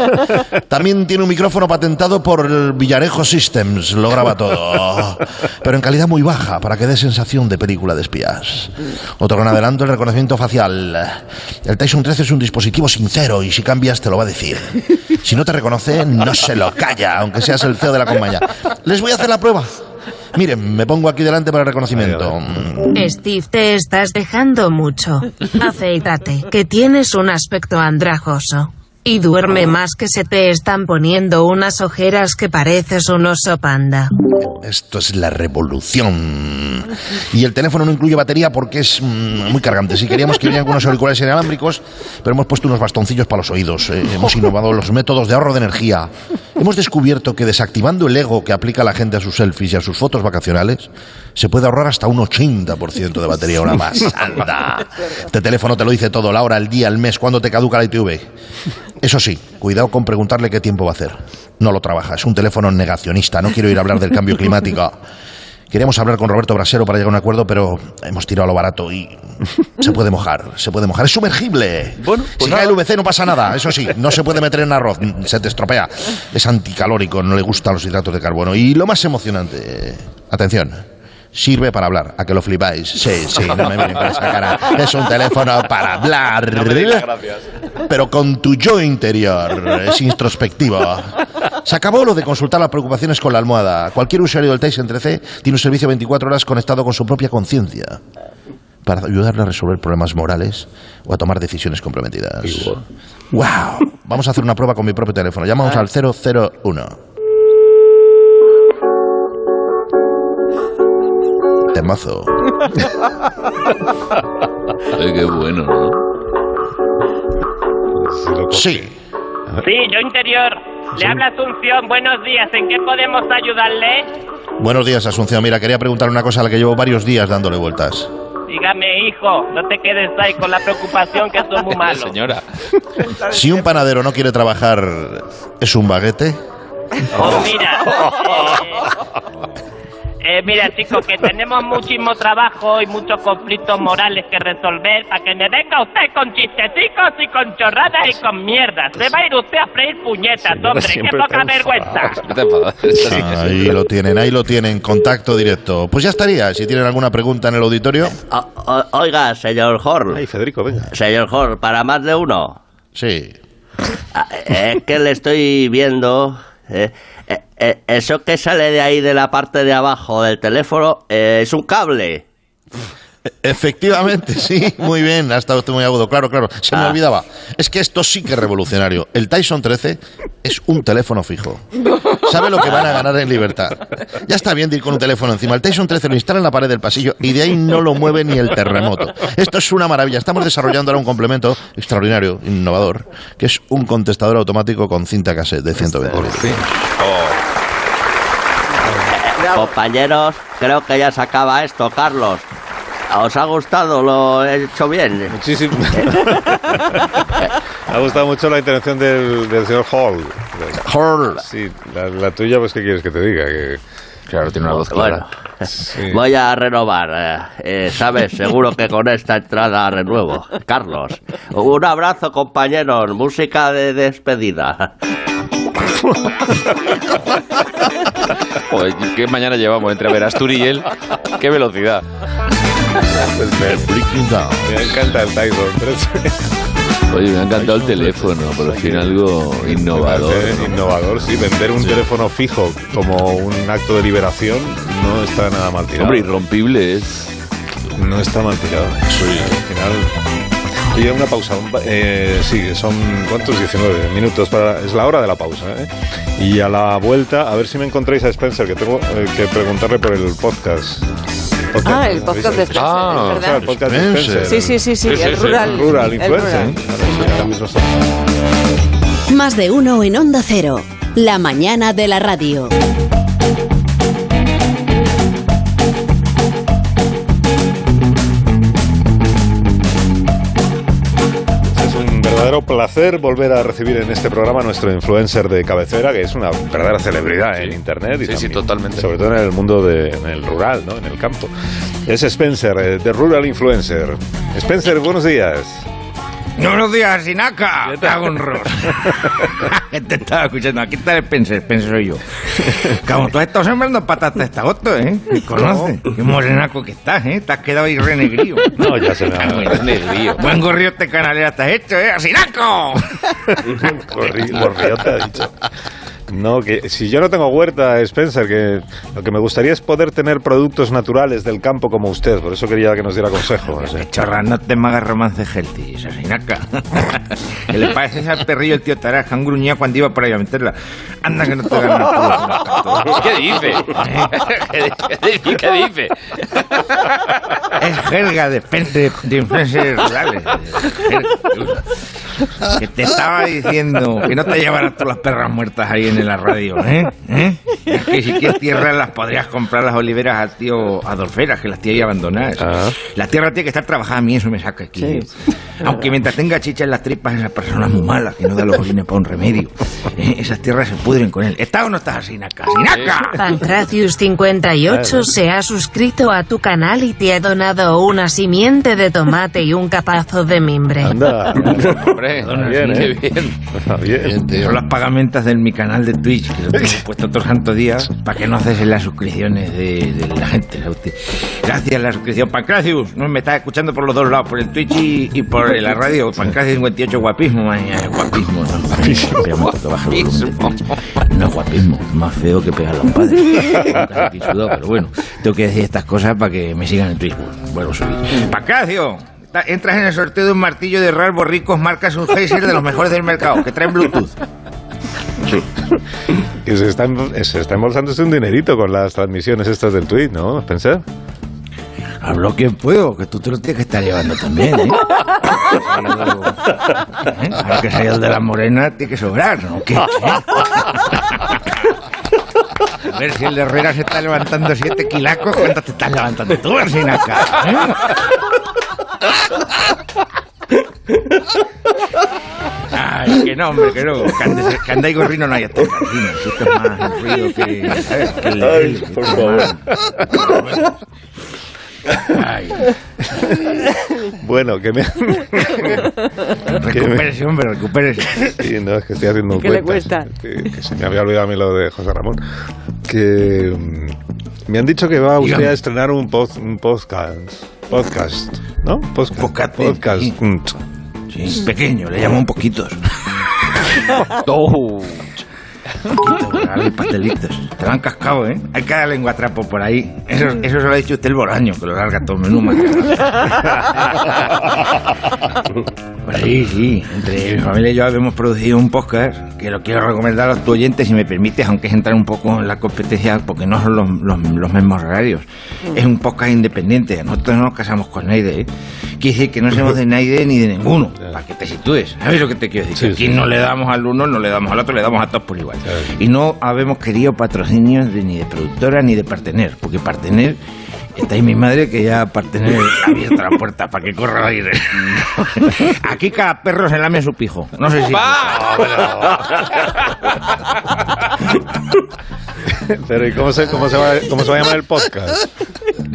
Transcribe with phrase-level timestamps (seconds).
[0.69, 5.19] También tiene un micrófono patentado por el Villarejo Systems, lo graba todo.
[5.63, 8.71] Pero en calidad muy baja, para que dé sensación de película de espías.
[9.19, 10.97] Otro gran adelanto, el reconocimiento facial.
[11.65, 14.57] El Tyson 13 es un dispositivo sincero y si cambias te lo va a decir.
[15.23, 18.41] Si no te reconoce, no se lo calla, aunque seas el CEO de la compañía.
[18.85, 19.65] Les voy a hacer la prueba.
[20.37, 22.41] Miren, me pongo aquí delante para el reconocimiento.
[23.09, 25.21] Steve, te estás dejando mucho.
[25.61, 28.73] Aceítate, que tienes un aspecto andrajoso.
[29.03, 34.11] Y duerme más que se te están poniendo unas ojeras que pareces un oso panda.
[34.63, 36.87] Esto es la revolución.
[37.33, 39.97] Y el teléfono no incluye batería porque es mm, muy cargante.
[39.97, 41.81] Si queríamos que vinieran con unos auriculares inalámbricos,
[42.23, 43.89] pero hemos puesto unos bastoncillos para los oídos.
[43.89, 46.11] Eh, hemos innovado los métodos de ahorro de energía.
[46.55, 49.81] Hemos descubierto que desactivando el ego que aplica la gente a sus selfies y a
[49.81, 50.91] sus fotos vacacionales,
[51.33, 54.03] se puede ahorrar hasta un 80% de batería ahora más.
[54.15, 54.87] ¡Anda!
[55.25, 57.79] Este teléfono te lo dice todo, la hora, el día, el mes, cuándo te caduca
[57.79, 58.21] la ITV.
[59.01, 61.11] Eso sí, cuidado con preguntarle qué tiempo va a hacer.
[61.59, 64.93] No lo trabaja, es un teléfono negacionista, no quiero ir a hablar del cambio climático.
[65.71, 68.55] Queríamos hablar con Roberto Brasero para llegar a un acuerdo, pero hemos tirado a lo
[68.55, 69.09] barato y
[69.79, 71.07] se puede mojar, se puede mojar.
[71.07, 71.95] Es sumergible.
[72.05, 74.73] Bueno, si cae el VC no pasa nada, eso sí, no se puede meter en
[74.73, 75.89] arroz, se te estropea.
[76.35, 78.55] Es anticalórico, no le gustan los hidratos de carbono.
[78.55, 79.95] Y lo más emocionante,
[80.31, 80.73] atención.
[81.33, 82.89] Sirve para hablar, a que lo flipáis.
[82.89, 84.59] Sí, sí, no me miren con esa cara.
[84.79, 86.53] Es un teléfono para hablar.
[87.89, 89.81] Pero con tu yo interior.
[89.87, 90.81] Es introspectivo.
[91.65, 93.91] Se acabó lo de consultar las preocupaciones con la almohada.
[93.91, 98.01] Cualquier usuario del Tyson 13 tiene un servicio 24 horas conectado con su propia conciencia
[98.85, 100.67] para ayudarle a resolver problemas morales
[101.07, 102.45] o a tomar decisiones comprometidas.
[103.31, 103.93] ¡Wow!
[104.05, 105.47] Vamos a hacer una prueba con mi propio teléfono.
[105.47, 107.10] Llamamos al 001.
[111.75, 112.25] Temazo.
[114.99, 115.91] Ay, qué bueno, ¿no?
[118.51, 118.81] Sí.
[119.65, 120.53] Sí, yo interior.
[120.99, 121.87] Le habla Asunción.
[121.89, 122.49] Buenos días.
[122.53, 124.05] ¿En qué podemos ayudarle?
[124.61, 125.43] Buenos días, Asunción.
[125.43, 128.09] Mira, quería preguntar una cosa a la que llevo varios días dándole vueltas.
[128.49, 129.47] Dígame, hijo.
[129.55, 131.99] No te quedes ahí con la preocupación que eso es muy malo.
[132.01, 132.43] Señora.
[133.31, 134.83] Si un panadero no quiere trabajar,
[135.61, 136.35] ¿es un baguete?
[136.91, 137.85] Pues mira.
[138.65, 138.73] eh,
[140.39, 145.35] eh, mira, chicos, que tenemos muchísimo trabajo y muchos conflictos morales que resolver para que
[145.35, 148.93] me venga usted con chistecicos y con chorradas y con mierdas.
[148.97, 150.87] Se va a ir usted a freír puñetas, hombre.
[150.93, 152.13] ¡Qué poca vergüenza!
[153.43, 155.89] Ahí lo tienen, ahí lo tienen, contacto directo.
[155.89, 158.07] Pues ya estaría, si tienen alguna pregunta en el auditorio.
[158.31, 160.17] O- oiga, señor Horn.
[160.17, 160.83] Ay, Federico, venga.
[160.93, 162.63] Señor Horn, para más de uno.
[162.93, 163.33] Sí.
[164.15, 166.39] Ah, Es que le estoy viendo.
[166.69, 166.91] eh,
[167.31, 171.41] eh, eh, eso que sale de ahí de la parte de abajo del teléfono eh,
[171.43, 172.27] es un cable.
[173.43, 176.89] Efectivamente, sí, muy bien, ha estado usted muy agudo, claro, claro, se me Ah.
[176.89, 177.23] olvidaba.
[177.59, 179.09] Es que esto sí que es revolucionario.
[179.13, 179.99] El Tyson 13
[180.43, 181.61] es un teléfono fijo.
[182.33, 183.71] ¿Sabe lo que van a ganar en libertad?
[184.27, 185.55] Ya está bien de ir con un teléfono encima.
[185.55, 187.95] El Tyson 13 lo instala en la pared del pasillo y de ahí no lo
[187.95, 189.13] mueve ni el terremoto.
[189.37, 190.17] Esto es una maravilla.
[190.19, 193.07] Estamos desarrollando ahora un complemento extraordinario, innovador,
[193.37, 196.57] que es un contestador automático con cinta cassette de 120 litros.
[199.55, 202.41] Compañeros, creo que ya se acaba esto, Carlos.
[203.19, 204.03] ¿Os ha gustado?
[204.03, 205.31] ¿Lo he hecho bien?
[205.33, 205.77] Muchísimo.
[207.89, 210.25] Me ha gustado mucho la intervención del, del señor Hall.
[210.95, 211.37] Hall.
[211.43, 213.45] Sí, la, la tuya, pues, ¿qué quieres que te diga?
[213.47, 213.79] Que...
[214.29, 215.27] Claro, tiene una voz Bueno,
[216.15, 217.11] voy a renovar.
[217.65, 218.31] eh, eh, ¿Sabes?
[218.31, 220.47] Seguro que con esta entrada renuevo.
[220.65, 221.21] Carlos,
[221.53, 223.11] un abrazo, compañeros.
[223.13, 224.95] Música de despedida.
[228.71, 230.85] Joder, ¿qué mañana llevamos entre Verastur y él?
[231.41, 232.03] ¡Qué velocidad!
[234.77, 235.69] Me encanta el Tyson.
[237.15, 240.33] Oye, me ha encantado el teléfono, por fin algo innovador.
[240.33, 241.37] Parece Innovador, sí.
[241.37, 241.89] Vender un Sí.
[241.89, 244.59] teléfono fijo como un acto de liberación
[245.03, 246.05] no está nada mal tirado.
[246.05, 247.27] Hombre, irrompible es.
[247.99, 248.87] No está mal tirado.
[249.09, 249.39] Sí.
[249.41, 250.60] Al final.
[250.97, 251.55] Oye, una pausa.
[251.85, 252.95] eh, sí, son.
[253.29, 253.57] ¿Cuántos?
[253.59, 254.49] 19 minutos.
[254.49, 255.65] Para, es la hora de la pausa.
[255.79, 255.87] ¿eh?
[256.41, 259.45] Y a la vuelta, a ver si me encontráis a Spencer, que tengo eh, que
[259.47, 261.03] preguntarle por el podcast.
[261.85, 263.37] Ah, el podcast de Spencer, Ah, es verdad.
[263.39, 264.47] o sea, el podcast de Spencer.
[264.47, 265.79] Sí, sí, sí, sí, el rural.
[265.79, 266.67] Rural el influencer.
[266.75, 267.47] rural.
[267.49, 267.81] Mismo está-
[269.33, 270.81] Más de uno en Onda Cero.
[271.15, 272.69] La mañana de la radio.
[282.41, 286.35] Verdadero placer volver a recibir en este programa a nuestro influencer de cabecera, que es
[286.35, 288.23] una verdadera celebridad en Internet.
[288.23, 289.01] Y Sí, sí, también, totalmente.
[289.03, 290.97] Sobre todo en el mundo de, en el rural, ¿no?
[290.97, 291.51] En el campo.
[292.07, 294.17] Es Spencer, eh, de Rural Influencer.
[294.57, 295.85] Spencer, buenos días.
[296.59, 297.89] Buenos días, Sinaca.
[297.99, 298.61] Te hago un rol.
[300.09, 300.81] Te estaba escuchando.
[300.83, 301.57] Aquí está el Spencer.
[301.59, 302.17] Spencer soy yo.
[303.09, 305.19] Como tú has estado sembrando patatas esta agosto, ¿eh?
[305.33, 306.01] Me conoces.
[306.15, 307.41] Qué morenaco que estás, ¿eh?
[307.41, 308.57] Te has quedado ahí renegrío.
[308.77, 309.47] No, ya se me ha...
[309.49, 310.37] Renegrío.
[310.37, 312.13] Buen gorriote canalera te has hecho, ¿eh?
[312.19, 312.95] ¡Sinaco!
[314.15, 315.53] Gorri- gorriote, ha dicho.
[316.33, 318.81] No, que si yo no tengo huerta, Spencer, que
[319.15, 322.39] lo que me gustaría es poder tener productos naturales del campo como usted.
[322.41, 323.81] Por eso quería que nos diera consejo.
[323.81, 324.09] no sé.
[324.11, 326.59] Chorra, no te me hagas romance healthy, esa Sinaca.
[327.67, 330.39] que le parece al perrillo el tío que han gruñido cuando iba por ahí a
[330.39, 330.73] meterla.
[331.23, 332.11] Anda que no te ganas
[333.23, 333.73] ¿Qué dice?
[334.71, 335.57] ¿Qué dice?
[335.57, 336.09] ¿Qué dice?
[337.83, 340.43] Es jerga de, de, de influencers rurales.
[342.79, 346.37] Que te estaba diciendo que no te llevaras todas las perras muertas ahí en la
[346.37, 347.05] radio, ¿eh?
[347.29, 347.57] ¿Eh?
[347.87, 351.81] Es que si quieres tierras las podrías comprar las oliveras al tío Adolferas, que las
[351.81, 352.95] tiene ahí abandonadas.
[353.17, 355.05] La tierra tiene que estar trabajada, a mí eso me saca aquí.
[355.05, 355.21] ¿eh?
[355.85, 358.65] Aunque mientras tenga chicha en las tripas, esa persona es muy mala, que no da
[358.65, 359.71] los orines para un remedio.
[360.17, 360.35] ¿eh?
[360.39, 361.57] Esas tierras se pudren con él.
[361.59, 362.65] ¿Estás o no estás así, Naca?
[362.65, 363.31] ¡Sinaca!
[363.37, 369.63] Pancratius58 se ha suscrito a tu canal y te ha donado una simiente de tomate
[369.63, 371.03] y un capazo de mimbre.
[371.03, 371.53] Anda.
[372.07, 373.31] Hombre, bien, qué ¿eh?
[374.03, 374.47] bien.
[374.47, 374.65] bien.
[374.65, 378.09] Son las pagamentas de mi canal de Twitch, que lo tengo puesto otros santos días,
[378.25, 380.83] para que no haces las suscripciones de, de la gente.
[381.63, 382.49] Gracias a la suscripción.
[382.49, 385.75] Pancracius, no me estás escuchando por los dos lados, por el Twitch y, y por
[385.81, 386.31] la radio.
[386.33, 388.65] Pancracius 58, guapismo, mañana, guapismo.
[388.65, 389.71] No, guapismo.
[389.71, 390.85] de Twitch.
[391.37, 393.41] No es guapismo, más feo que pegar a los padres.
[394.53, 395.09] Pero bueno,
[395.43, 397.35] tengo que decir estas cosas para que me sigan en Twitch.
[397.35, 398.51] A subir.
[398.51, 399.17] Pancracio,
[399.67, 403.11] entras en el sorteo de un martillo de rasgos ricos, marcas un de los mejores
[403.11, 404.31] del mercado, que traen Bluetooth.
[406.65, 407.07] Que se está,
[407.43, 411.01] se está embolsándose un dinerito con las transmisiones estas del tweet, ¿no, Spencer?
[412.21, 414.85] Hablo quien puedo, que tú te lo tienes que estar llevando también, ¿eh?
[417.43, 417.51] ¿Eh?
[417.53, 419.83] Ahora que soy el de la morena, tiene que sobrar, ¿no?
[419.83, 419.97] ¿Qué?
[419.97, 420.09] A
[423.19, 426.79] ver si el de Herrera se está levantando siete kilacos, ¿cuántos te estás levantando tú,
[426.79, 427.39] Arsinaca?
[427.67, 427.77] ¿Eh?
[432.93, 434.25] Ay, que no, hombre, que no.
[434.85, 435.83] Que andáis gorrino no hay hasta.
[435.83, 435.89] Si
[436.49, 438.03] Esto es más ruido que...
[438.03, 438.31] ¿sabes?
[438.33, 439.57] Que el Ay, por favor.
[439.57, 439.75] más-
[442.47, 442.69] Ay.
[444.45, 445.03] Bueno, que me...
[446.81, 448.23] Recupérese, hombre, recupérese.
[448.63, 450.27] Sí, no, es que estoy haciendo ¿Qué le cuesta?
[450.41, 452.37] Que, que se me había olvidado a mí lo de José Ramón.
[453.09, 454.07] Que mm,
[454.73, 455.69] me han dicho que va usted Dígame.
[455.69, 457.53] a estrenar un, pod- un podcast.
[457.91, 459.01] Podcast, ¿no?
[459.01, 459.41] Podcast.
[459.41, 460.23] Podcast, podcast.
[460.23, 460.35] sí.
[461.29, 462.89] Sí, pequeño, le llaman poquitos.
[464.47, 465.03] Oh.
[466.67, 467.51] Darle pastelitos.
[467.77, 468.61] Te lo han cascado, ¿eh?
[468.73, 470.15] Hay cada lengua trapo por ahí.
[470.29, 472.77] Eso, eso se lo ha dicho usted el boraño, que lo larga todo Pues
[476.39, 477.03] sí, sí.
[477.17, 480.69] Entre mi familia y yo hemos producido un podcast que lo quiero recomendar a tus
[480.71, 483.97] oyentes, si me permites, aunque es entrar un poco en la competencia, porque no son
[483.97, 485.43] los, los- los mismos horarios.
[485.95, 487.23] Es un podcast independiente.
[487.25, 488.67] Nosotros no nos casamos con nadie, ¿eh?
[489.21, 492.17] Quiere decir que no somos de nadie ni de ninguno, para que te sitúes.
[492.23, 493.09] ¿Sabes lo que te quiero decir?
[493.15, 495.27] Que aquí no le damos al uno, no le damos al otro, le damos a
[495.27, 495.77] todos por igual.
[496.19, 500.57] Y no habemos querido patrocinios de, ni de productora ni de partener, porque partener...
[501.21, 504.71] Está ahí mi madre que ya partener abierta la puerta para que corra el aire.
[506.09, 507.69] Aquí cada perro se lame su pijo.
[507.79, 508.13] No sé si...
[513.07, 515.47] Pero ¿y cómo se, cómo, se va, cómo se va a llamar el podcast?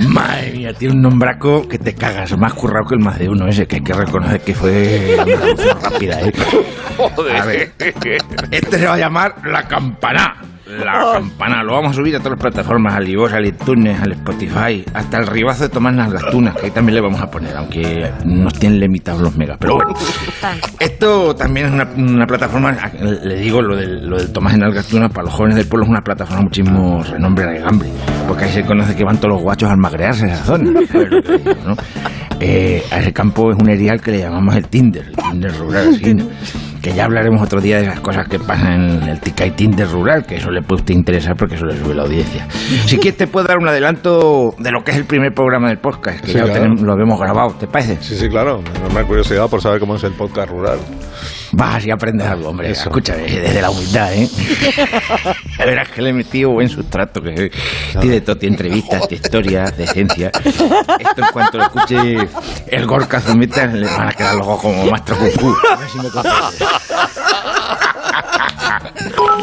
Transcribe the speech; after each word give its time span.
Madre 0.10 0.52
mía, 0.52 0.74
tiene 0.74 0.94
un 0.96 1.02
nombraco 1.02 1.68
que 1.68 1.78
te 1.78 1.96
cagas, 1.96 2.38
más 2.38 2.54
currado 2.54 2.86
que 2.86 2.96
el 2.96 3.02
más 3.02 3.18
de 3.18 3.30
uno 3.30 3.48
ese, 3.48 3.66
que 3.66 3.78
hay 3.78 3.84
que 3.84 3.94
reconocer 3.94 4.42
que 4.42 4.54
fue 4.54 5.16
una 5.16 5.26
traducción 5.26 5.82
rápida, 5.82 6.22
¿eh? 6.22 6.34
A 7.40 7.46
ver, 7.46 7.72
este 8.52 8.80
se 8.80 8.86
va 8.86 8.94
a 8.96 8.98
llamar 8.98 9.36
La 9.46 9.64
Campana. 9.68 10.55
La 10.68 11.12
Campana, 11.14 11.64
lo 11.64 11.74
vamos 11.74 11.92
a 11.92 11.94
subir 11.94 12.16
a 12.16 12.20
todas 12.20 12.32
las 12.32 12.40
plataformas, 12.40 12.96
al 12.96 13.08
iVoox, 13.08 13.34
al 13.34 13.46
iTunes, 13.46 14.02
al 14.02 14.14
Spotify, 14.14 14.84
hasta 14.94 15.20
el 15.20 15.28
ribazo 15.28 15.64
de 15.64 15.70
Tomás 15.70 15.94
Nalgastunas, 15.94 16.56
que 16.56 16.66
ahí 16.66 16.72
también 16.72 16.96
le 16.96 17.02
vamos 17.02 17.22
a 17.22 17.30
poner, 17.30 17.56
aunque 17.56 18.12
nos 18.26 18.54
tienen 18.54 18.80
limitados 18.80 19.22
los 19.22 19.38
megas. 19.38 19.58
Pero 19.60 19.76
bueno, 19.76 19.94
esto 20.80 21.36
también 21.36 21.68
es 21.68 21.72
una, 21.72 21.88
una 21.96 22.26
plataforma, 22.26 22.76
le 23.00 23.36
digo 23.36 23.62
lo 23.62 23.76
del, 23.76 24.10
lo 24.10 24.18
del 24.18 24.32
Tomás 24.34 24.56
en 24.56 24.64
Algastuna, 24.64 25.08
para 25.10 25.26
los 25.26 25.34
jóvenes 25.34 25.58
del 25.58 25.68
pueblo 25.68 25.86
es 25.86 25.90
una 25.92 26.02
plataforma 26.02 26.42
muchísimo 26.42 27.04
renombre 27.04 27.46
regambre, 27.46 27.90
porque 28.28 28.46
ahí 28.46 28.52
se 28.52 28.64
conoce 28.64 28.96
que 28.96 29.04
van 29.04 29.18
todos 29.18 29.36
los 29.36 29.44
guachos 29.44 29.70
a 29.70 29.76
magrearse 29.76 30.26
esa 30.26 30.44
zona. 30.44 30.72
Eh, 32.42 32.84
a 32.92 33.00
ese 33.00 33.14
campo 33.14 33.50
es 33.50 33.58
un 33.58 33.70
erial 33.70 34.02
que 34.02 34.12
le 34.12 34.20
llamamos 34.20 34.54
el 34.58 34.68
Tinder, 34.68 35.06
el 35.06 35.16
Tinder 35.16 35.58
rural, 35.58 35.90
así, 35.94 36.14
¿no? 36.14 36.26
Que 36.86 36.94
ya 36.94 37.06
hablaremos 37.06 37.42
otro 37.42 37.60
día 37.60 37.80
de 37.82 37.88
las 37.88 38.00
cosas 38.00 38.28
que 38.28 38.38
pasan 38.38 39.02
en 39.02 39.10
el 39.10 39.20
Tica 39.20 39.44
y 39.44 39.50
Tinder 39.52 39.90
rural, 39.90 40.24
que 40.24 40.36
eso 40.36 40.52
le 40.52 40.62
puede 40.62 40.82
usted 40.82 40.94
interesar 40.94 41.36
porque 41.36 41.56
eso 41.56 41.66
le 41.66 41.76
sube 41.76 41.96
la 41.96 42.04
audiencia. 42.04 42.48
Si 42.86 43.00
quieres 43.00 43.18
te 43.18 43.26
puedo 43.26 43.48
dar 43.48 43.58
un 43.58 43.68
adelanto 43.68 44.54
de 44.60 44.70
lo 44.70 44.84
que 44.84 44.92
es 44.92 44.98
el 44.98 45.06
primer 45.06 45.34
programa 45.34 45.70
del 45.70 45.80
podcast, 45.80 46.20
que 46.24 46.28
Sí, 46.28 46.34
ya 46.38 46.46
lo, 46.46 46.54
tenemos- 46.54 46.82
lo 46.82 46.94
habemos 46.94 47.20
grabado, 47.20 47.56
¿te 47.60 47.66
parece? 47.66 47.98
Sí, 48.02 48.16
sí, 48.16 48.30
claro. 48.30 48.62
Me 48.90 48.94
da 48.94 49.04
curiosidad 49.04 49.50
por 49.50 49.64
saber 49.64 49.80
cómo 49.80 49.96
es 49.96 50.04
el 50.04 50.12
podcast 50.14 50.48
rural. 50.52 50.78
Vas 51.58 51.86
y 51.86 51.92
aprendes 51.92 52.28
algo, 52.28 52.50
hombre. 52.50 52.72
Escúchame, 52.72 53.24
desde 53.24 53.62
la 53.62 53.70
humildad, 53.70 54.14
¿eh? 54.14 54.30
La 55.58 55.66
verdad 55.66 55.84
es 55.84 55.90
que 55.92 56.02
le 56.02 56.10
he 56.10 56.14
metido 56.14 56.52
buen 56.52 56.68
sustrato. 56.68 57.22
Que 57.22 57.50
tiene 58.02 58.20
todo, 58.20 58.38
tiene 58.38 58.56
entrevistas, 58.56 59.08
de 59.08 59.16
historias, 59.16 59.78
de 59.78 59.88
ciencia. 59.88 60.32
Esto 60.34 61.22
en 61.22 61.28
cuanto 61.32 61.58
lo 61.58 61.64
escuche 61.64 62.28
el 62.68 62.86
Gorka 62.86 63.22
Zumeta 63.22 63.68
le 63.68 63.88
van 63.88 64.10
a 64.10 64.12
quedar 64.12 64.36
los 64.36 64.46
ojos 64.46 64.64
como 64.64 64.86
maestro 64.92 65.16
Kung 65.16 65.32
Fu. 65.32 65.56
A 65.72 65.78
ver 65.78 65.90
si 65.90 65.98
me. 66.00 66.10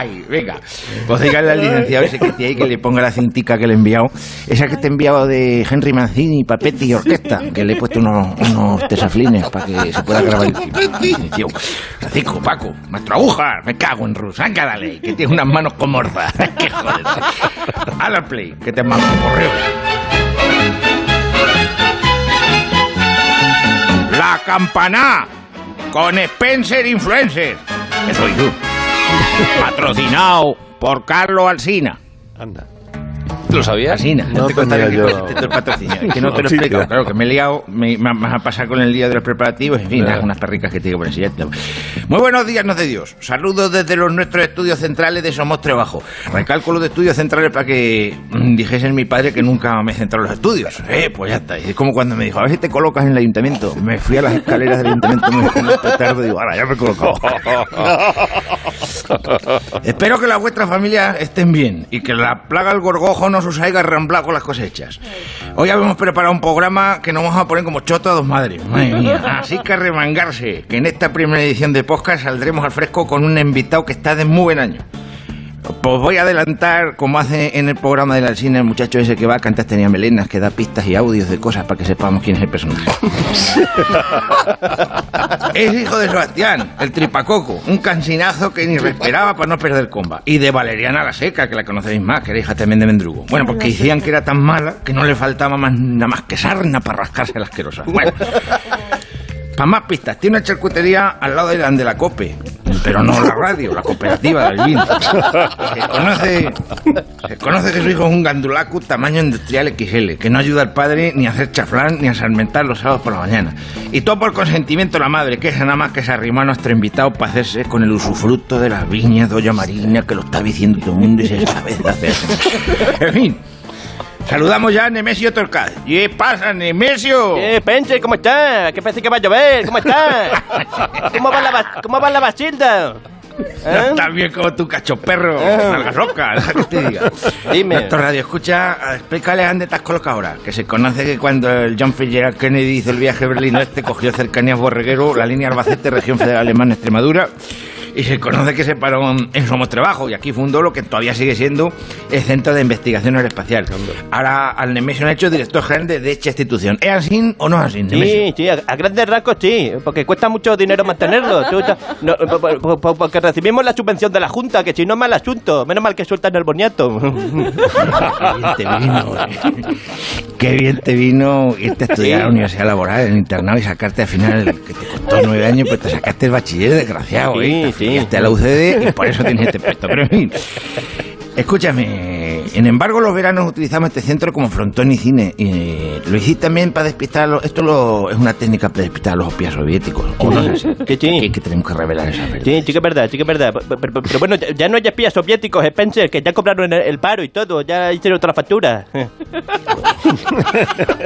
Ay, 0.00 0.24
venga. 0.30 0.58
Pues 1.06 1.20
dígale 1.20 1.50
al 1.50 1.60
licenciado 1.60 2.06
ese 2.06 2.18
que 2.18 2.32
tiene 2.32 2.52
ahí 2.52 2.56
que 2.56 2.66
le 2.66 2.78
ponga 2.78 3.02
la 3.02 3.10
cintica 3.10 3.58
que 3.58 3.66
le 3.66 3.74
he 3.74 3.76
enviado. 3.76 4.06
Esa 4.48 4.66
que 4.66 4.78
te 4.78 4.86
he 4.86 4.90
enviado 4.90 5.26
de 5.26 5.66
Henry 5.70 5.92
Mancini, 5.92 6.42
Papetti 6.42 6.86
y 6.86 6.94
Orquesta. 6.94 7.42
Que 7.52 7.64
le 7.64 7.74
he 7.74 7.76
puesto 7.76 7.98
unos, 7.98 8.34
unos 8.50 8.88
tesaflines 8.88 9.50
para 9.50 9.66
que 9.66 9.92
se 9.92 10.02
pueda 10.02 10.22
grabar. 10.22 10.52
Tío, 11.36 11.48
Francisco, 11.98 12.40
Paco, 12.40 12.72
maestro 12.88 13.16
aguja, 13.16 13.60
me 13.66 13.76
cago 13.76 14.06
en 14.06 14.14
Rus. 14.14 14.38
Venga, 14.38 14.64
dale, 14.64 15.00
que 15.00 15.12
tiene 15.12 15.34
unas 15.34 15.46
manos 15.46 15.74
como 15.74 15.98
morzas. 15.98 16.32
Qué 16.58 16.70
joder. 16.70 17.04
Al 17.98 18.16
al 18.16 18.24
play, 18.24 18.54
que 18.64 18.72
te 18.72 18.82
mando 18.82 19.04
un 19.06 19.18
correo. 19.18 19.50
La 24.12 24.40
campana 24.46 25.26
con 25.92 26.16
Spencer 26.16 26.86
Influencer. 26.86 27.56
Que 28.06 28.14
soy 28.14 28.32
tú. 28.32 28.50
Patrocinado 29.60 30.54
por 30.78 31.04
Carlos 31.04 31.44
Alsina. 31.48 31.98
Anda. 32.38 32.66
¿Lo 33.50 33.64
sabías? 33.64 33.92
Alsina. 33.94 34.28
No 34.32 34.46
te 34.46 34.54
contaré 34.54 34.84
tenía 34.84 35.06
que 35.06 35.10
yo- 35.12 35.26
el 35.42 35.48
patrocinio. 35.48 35.94
Es 36.00 36.14
que 36.14 36.20
no 36.20 36.32
te 36.32 36.42
lo 36.42 36.48
explico. 36.48 36.86
claro. 36.86 37.04
Que 37.04 37.14
me 37.14 37.24
he 37.24 37.28
liado, 37.28 37.64
me, 37.66 37.96
vas 37.96 38.34
a 38.34 38.38
pasar 38.38 38.68
con 38.68 38.80
el 38.80 38.92
día 38.92 39.08
de 39.08 39.14
los 39.14 39.24
preparativos, 39.24 39.80
en 39.80 39.88
fin, 39.88 40.04
Claro. 40.04 40.22
unas 40.22 40.38
perricas 40.38 40.72
que 40.72 40.78
tengo 40.78 40.98
por 40.98 41.08
enseñarte. 41.08 41.44
Muy 42.06 42.20
buenos 42.20 42.46
días, 42.46 42.64
no 42.64 42.76
de 42.76 42.86
Dios. 42.86 43.16
Saludos 43.18 43.72
desde 43.72 43.96
los 43.96 44.12
nuestros 44.12 44.44
estudios 44.44 44.78
centrales 44.78 45.24
de 45.24 45.32
Somos 45.32 45.60
Trabajo. 45.60 46.00
Recalco 46.32 46.70
los 46.72 46.80
de 46.80 46.88
estudios 46.88 47.16
centrales 47.16 47.50
para 47.52 47.66
que 47.66 48.16
mm, 48.30 48.54
dijesen 48.54 48.94
mi 48.94 49.04
padre 49.04 49.32
que 49.32 49.42
nunca 49.42 49.82
me 49.82 49.94
centró 49.94 50.20
en 50.20 50.28
los 50.28 50.34
estudios. 50.34 50.80
Eh, 50.88 51.10
pues 51.12 51.30
ya 51.32 51.38
está. 51.38 51.58
Y 51.58 51.70
es 51.70 51.74
como 51.74 51.90
cuando 51.92 52.14
me 52.14 52.26
dijo, 52.26 52.38
a 52.38 52.42
ver 52.42 52.52
si 52.52 52.58
te 52.58 52.68
colocas 52.68 53.04
en 53.04 53.12
el 53.12 53.18
ayuntamiento. 53.18 53.74
Me 53.82 53.98
fui 53.98 54.16
a 54.18 54.22
las 54.22 54.34
escaleras 54.34 54.78
del 54.78 54.86
ayuntamiento, 54.88 55.28
me 55.32 55.90
tarde 55.98 56.22
y 56.22 56.26
digo, 56.26 56.38
ahora 56.38 56.56
ya 56.56 56.66
me 56.66 56.74
he 56.74 56.76
colocado. 56.76 57.14
Espero 59.84 60.18
que 60.18 60.26
las 60.26 60.40
vuestras 60.40 60.68
familias 60.68 61.16
estén 61.20 61.52
bien 61.52 61.86
y 61.90 62.00
que 62.00 62.14
la 62.14 62.44
plaga 62.44 62.70
del 62.70 62.80
gorgojo 62.80 63.28
no 63.30 63.38
os 63.38 63.58
haya 63.60 63.82
reemplazado 63.82 64.26
con 64.26 64.34
las 64.34 64.42
cosechas. 64.42 65.00
Hoy 65.56 65.70
habíamos 65.70 65.96
preparado 65.96 66.32
un 66.32 66.40
programa 66.40 67.00
que 67.02 67.12
nos 67.12 67.22
vamos 67.22 67.38
a 67.38 67.46
poner 67.48 67.64
como 67.64 67.80
choto 67.80 68.10
a 68.10 68.14
dos 68.14 68.26
madres. 68.26 68.64
Madre 68.66 68.94
mía. 69.00 69.22
Así 69.40 69.58
que 69.58 69.76
remangarse, 69.76 70.64
que 70.68 70.76
en 70.78 70.86
esta 70.86 71.12
primera 71.12 71.42
edición 71.42 71.72
de 71.72 71.84
podcast 71.84 72.24
saldremos 72.24 72.64
al 72.64 72.70
fresco 72.70 73.06
con 73.06 73.24
un 73.24 73.38
invitado 73.38 73.84
que 73.84 73.92
está 73.92 74.14
de 74.14 74.24
muy 74.24 74.44
buen 74.44 74.58
año. 74.58 74.80
Pues 75.72 76.00
voy 76.00 76.16
a 76.16 76.22
adelantar, 76.22 76.96
como 76.96 77.18
hace 77.18 77.58
en 77.58 77.68
el 77.68 77.76
programa 77.76 78.16
del 78.16 78.36
cine 78.36 78.58
el 78.58 78.64
muchacho 78.64 78.98
ese 78.98 79.16
que 79.16 79.26
va, 79.26 79.38
que 79.38 79.48
antes 79.48 79.66
tenía 79.66 79.88
melenas, 79.88 80.28
que 80.28 80.40
da 80.40 80.50
pistas 80.50 80.86
y 80.86 80.94
audios 80.94 81.28
de 81.28 81.38
cosas 81.38 81.64
para 81.64 81.78
que 81.78 81.84
sepamos 81.84 82.22
quién 82.22 82.36
es 82.36 82.42
el 82.42 82.48
personaje. 82.48 82.84
es 85.54 85.74
hijo 85.74 85.98
de 85.98 86.08
Sebastián, 86.08 86.72
el 86.80 86.92
tripacoco, 86.92 87.60
un 87.66 87.78
cansinazo 87.78 88.52
que 88.52 88.66
ni 88.66 88.78
respiraba 88.78 89.34
para 89.34 89.48
no 89.48 89.58
perder 89.58 89.88
comba. 89.88 90.22
Y 90.24 90.38
de 90.38 90.50
Valeriana 90.50 91.04
la 91.04 91.12
Seca, 91.12 91.48
que 91.48 91.54
la 91.54 91.64
conocéis 91.64 92.00
más, 92.00 92.22
que 92.22 92.32
era 92.32 92.40
hija 92.40 92.54
también 92.54 92.80
de 92.80 92.86
Mendrugo. 92.86 93.26
Bueno, 93.28 93.46
porque 93.46 93.68
decían 93.68 94.00
que 94.00 94.10
era 94.10 94.24
tan 94.24 94.40
mala 94.40 94.76
que 94.84 94.92
no 94.92 95.04
le 95.04 95.14
faltaba 95.14 95.56
más, 95.56 95.72
nada 95.72 96.08
más 96.08 96.22
que 96.22 96.36
sarna 96.36 96.80
para 96.80 96.98
rascarse 96.98 97.38
la 97.38 97.44
asquerosa. 97.44 97.84
Bueno. 97.86 98.12
Para 99.60 99.72
más 99.72 99.82
pistas, 99.82 100.18
tiene 100.18 100.38
una 100.38 100.44
charcutería 100.44 101.18
al 101.20 101.36
lado 101.36 101.48
de 101.48 101.58
la 101.58 101.70
de 101.70 101.84
la 101.84 101.94
COPE, 101.94 102.34
pero 102.82 103.02
no 103.02 103.20
la 103.20 103.34
radio, 103.34 103.74
la 103.74 103.82
cooperativa 103.82 104.50
del 104.50 104.66
vino. 104.66 104.84
Se 104.86 105.88
conoce, 105.88 106.52
se 107.28 107.36
conoce 107.36 107.72
que 107.72 107.82
su 107.82 107.90
hijo 107.90 108.06
es 108.06 108.12
un 108.12 108.22
gandulacu 108.22 108.80
tamaño 108.80 109.20
industrial 109.20 109.74
XL, 109.76 110.14
que 110.18 110.30
no 110.30 110.38
ayuda 110.38 110.62
al 110.62 110.72
padre 110.72 111.12
ni 111.14 111.26
a 111.26 111.30
hacer 111.30 111.52
chaflán 111.52 111.98
ni 112.00 112.08
a 112.08 112.14
salmentar 112.14 112.64
los 112.64 112.80
sábados 112.80 113.02
por 113.02 113.12
la 113.12 113.20
mañana. 113.20 113.54
Y 113.92 114.00
todo 114.02 114.18
por 114.18 114.32
consentimiento 114.32 114.94
de 114.94 115.00
la 115.00 115.08
madre, 115.08 115.38
que 115.38 115.48
es 115.48 115.58
nada 115.58 115.76
más 115.76 115.92
que 115.92 116.02
se 116.02 116.12
arrimó 116.12 116.40
a 116.40 116.44
nuestro 116.44 116.72
invitado 116.72 117.12
para 117.12 117.30
hacerse 117.32 117.64
con 117.64 117.82
el 117.82 117.90
usufructo 117.90 118.58
de 118.58 118.68
las 118.68 118.88
viñas 118.88 119.28
de 119.30 119.36
olla 119.36 119.52
marina, 119.52 120.02
que 120.02 120.14
lo 120.14 120.22
está 120.22 120.42
diciendo 120.42 120.78
todo 120.80 120.92
el 120.92 121.00
mundo 121.00 121.22
y 121.22 121.28
se 121.28 121.46
sabe 121.46 121.76
de 121.76 121.88
hacer. 121.88 122.14
En 123.00 123.12
fin. 123.12 123.36
Saludamos 124.28 124.72
ya 124.72 124.86
a 124.86 124.90
Nemesio 124.90 125.32
Torcaz. 125.32 125.72
¿Qué 125.86 126.08
pasa, 126.08 126.52
Nemesio? 126.52 127.36
Eh, 127.36 127.60
Pense, 127.60 128.00
¿cómo 128.00 128.14
está? 128.14 128.70
Que 128.72 128.80
parece 128.80 129.02
que 129.02 129.08
va 129.08 129.16
a 129.16 129.20
llover. 129.20 129.66
¿Cómo 129.66 129.78
está? 129.78 130.42
¿Cómo 131.12 131.30
va 131.30 131.40
la, 131.42 131.80
cómo 131.82 132.00
va 132.00 132.10
la 132.10 132.20
Basilda? 132.20 132.94
¿Eh? 133.64 133.94
Bien 134.12 134.30
como 134.32 134.54
tu 134.54 134.68
cacho 134.68 134.96
perro, 134.96 135.40
locas, 135.94 136.34
deja 136.46 136.52
que 136.52 136.64
te 136.64 136.88
diga. 136.88 137.02
Dime. 137.52 137.76
Nuestro 137.76 137.98
radio 137.98 138.20
escucha, 138.20 138.76
explícale 138.94 139.46
dónde 139.46 139.64
estás 139.64 139.80
colocado 139.82 140.16
ahora. 140.16 140.36
Que 140.44 140.52
se 140.52 140.64
conoce 140.64 141.04
que 141.04 141.18
cuando 141.18 141.50
el 141.50 141.76
John 141.78 141.94
Fitzgerald 141.94 142.36
Kennedy 142.36 142.78
hizo 142.78 142.90
el 142.90 142.98
viaje 142.98 143.24
a 143.24 143.28
Berlín 143.28 143.56
Oeste, 143.56 143.82
cogió 143.82 144.12
cercanías 144.12 144.58
Borreguero, 144.58 145.14
la 145.14 145.26
línea 145.26 145.48
Albacete, 145.48 145.90
región 145.90 146.18
federal 146.18 146.40
alemana, 146.42 146.74
Extremadura. 146.74 147.28
Y 147.94 148.04
se 148.04 148.18
conoce 148.18 148.54
que 148.54 148.64
se 148.64 148.76
paró 148.76 149.00
en 149.10 149.46
Somos 149.46 149.68
Trabajo 149.68 150.08
y 150.08 150.14
aquí 150.14 150.32
fundó 150.32 150.62
lo 150.62 150.72
que 150.72 150.82
todavía 150.82 151.12
sigue 151.14 151.34
siendo 151.34 151.72
el 152.10 152.20
Centro 152.20 152.54
de 152.54 152.62
Investigación 152.62 153.16
Aeroespacial. 153.16 153.64
Ahora 154.10 154.50
al 154.50 154.72
Nemesio 154.72 155.06
ha 155.06 155.12
hecho 155.12 155.28
director 155.28 155.62
general 155.62 155.86
de 155.88 156.00
dicha 156.00 156.30
institución. 156.30 156.78
¿Es 156.80 156.90
así 156.90 157.34
o 157.38 157.48
no 157.48 157.58
es 157.58 157.66
así, 157.66 157.82
Nemesio? 157.82 158.26
Sí, 158.26 158.34
sí, 158.36 158.48
a, 158.48 158.62
a 158.66 158.76
grandes 158.76 159.06
rasgos 159.06 159.36
sí, 159.40 159.72
porque 159.84 160.06
cuesta 160.06 160.28
mucho 160.28 160.56
dinero 160.56 160.84
mantenerlo. 160.84 161.44
Tú 161.50 161.60
no, 162.02 162.14
porque 162.96 163.20
recibimos 163.20 163.64
la 163.64 163.72
subvención 163.72 164.12
de 164.12 164.20
la 164.20 164.28
Junta, 164.28 164.62
que 164.62 164.72
si 164.72 164.84
no 164.86 164.94
es 164.94 165.00
mal 165.00 165.12
asunto, 165.12 165.66
menos 165.66 165.82
mal 165.82 165.94
que 165.94 166.04
sueltan 166.04 166.34
el 166.36 166.44
boniato. 166.44 166.98
Qué 166.98 168.54
bien 168.54 168.54
te 168.56 168.64
vino, 168.78 169.16
eh. 169.16 169.76
Qué 170.38 170.54
bien 170.54 170.80
te 170.82 170.94
vino 170.94 171.54
irte 171.58 171.84
a 171.84 171.86
estudiar 171.88 172.20
a 172.20 172.24
la 172.24 172.30
universidad 172.30 172.66
laboral, 172.66 173.00
en 173.00 173.12
el 173.12 173.18
internado 173.18 173.58
y 173.58 173.62
sacarte 173.62 174.02
al 174.02 174.08
final, 174.08 174.44
que 174.44 174.72
te 174.72 174.86
costó 174.86 175.20
nueve 175.24 175.44
años, 175.44 175.68
pues 175.68 175.80
te 175.80 175.90
sacaste 175.90 176.26
el 176.26 176.32
bachiller 176.32 176.72
desgraciado, 176.72 177.42
¿eh? 177.42 177.72
Sí, 177.80 177.96
a 177.98 178.20
la 178.20 178.28
UCD 178.28 178.88
y 178.88 178.92
por 178.92 179.06
eso 179.06 179.24
tienes 179.24 179.46
este 179.46 179.58
puesto. 179.58 179.88
Pero 179.88 180.02
en 180.02 180.08
fin, 180.10 180.32
escúchame, 181.34 182.19
en 182.54 182.66
embargo 182.66 183.00
los 183.00 183.14
veranos 183.14 183.48
utilizamos 183.48 183.88
este 183.88 184.00
centro 184.02 184.32
como 184.32 184.48
frontón 184.50 184.90
y 184.92 184.96
cine. 184.96 185.34
Y, 185.36 185.48
eh, 185.50 186.02
lo 186.06 186.16
hiciste 186.16 186.42
también 186.42 186.72
para 186.72 186.84
despistar, 186.84 187.24
a 187.24 187.26
los- 187.26 187.44
esto 187.44 187.62
lo- 187.62 188.10
es 188.10 188.16
una 188.16 188.32
técnica 188.34 188.68
para 188.68 188.82
despistar 188.82 189.12
a 189.14 189.16
los 189.16 189.28
espías 189.28 189.54
soviéticos. 189.54 190.04
¿O 190.18 190.30
no 190.30 190.40
es 190.42 190.64
así? 190.64 190.84
Que 190.84 190.96
tenemos 191.40 191.66
que 191.66 191.74
revelar 191.74 192.08
esa 192.08 192.22
verdad. 192.26 192.44
Sí, 192.44 192.62
sí 192.66 192.72
que 192.72 192.78
es 192.78 192.82
verdad, 192.82 193.08
sí 193.10 193.16
que 193.16 193.22
es 193.22 193.26
verdad. 193.26 193.52
Pero, 193.68 193.80
pero- 193.80 194.02
pero 194.02 194.18
bueno, 194.18 194.36
ya- 194.36 194.50
ya 194.54 194.68
no 194.68 194.76
hay 194.76 194.82
espías 194.84 195.12
soviéticos, 195.14 195.64
Spencer, 195.64 196.10
que 196.10 196.22
ya 196.22 196.32
cobraron 196.32 196.72
el, 196.72 196.82
el 196.82 196.98
paro 196.98 197.22
y 197.22 197.28
todo, 197.28 197.62
ya 197.62 197.92
hicieron 197.92 198.16
otra 198.16 198.32
factura. 198.34 198.86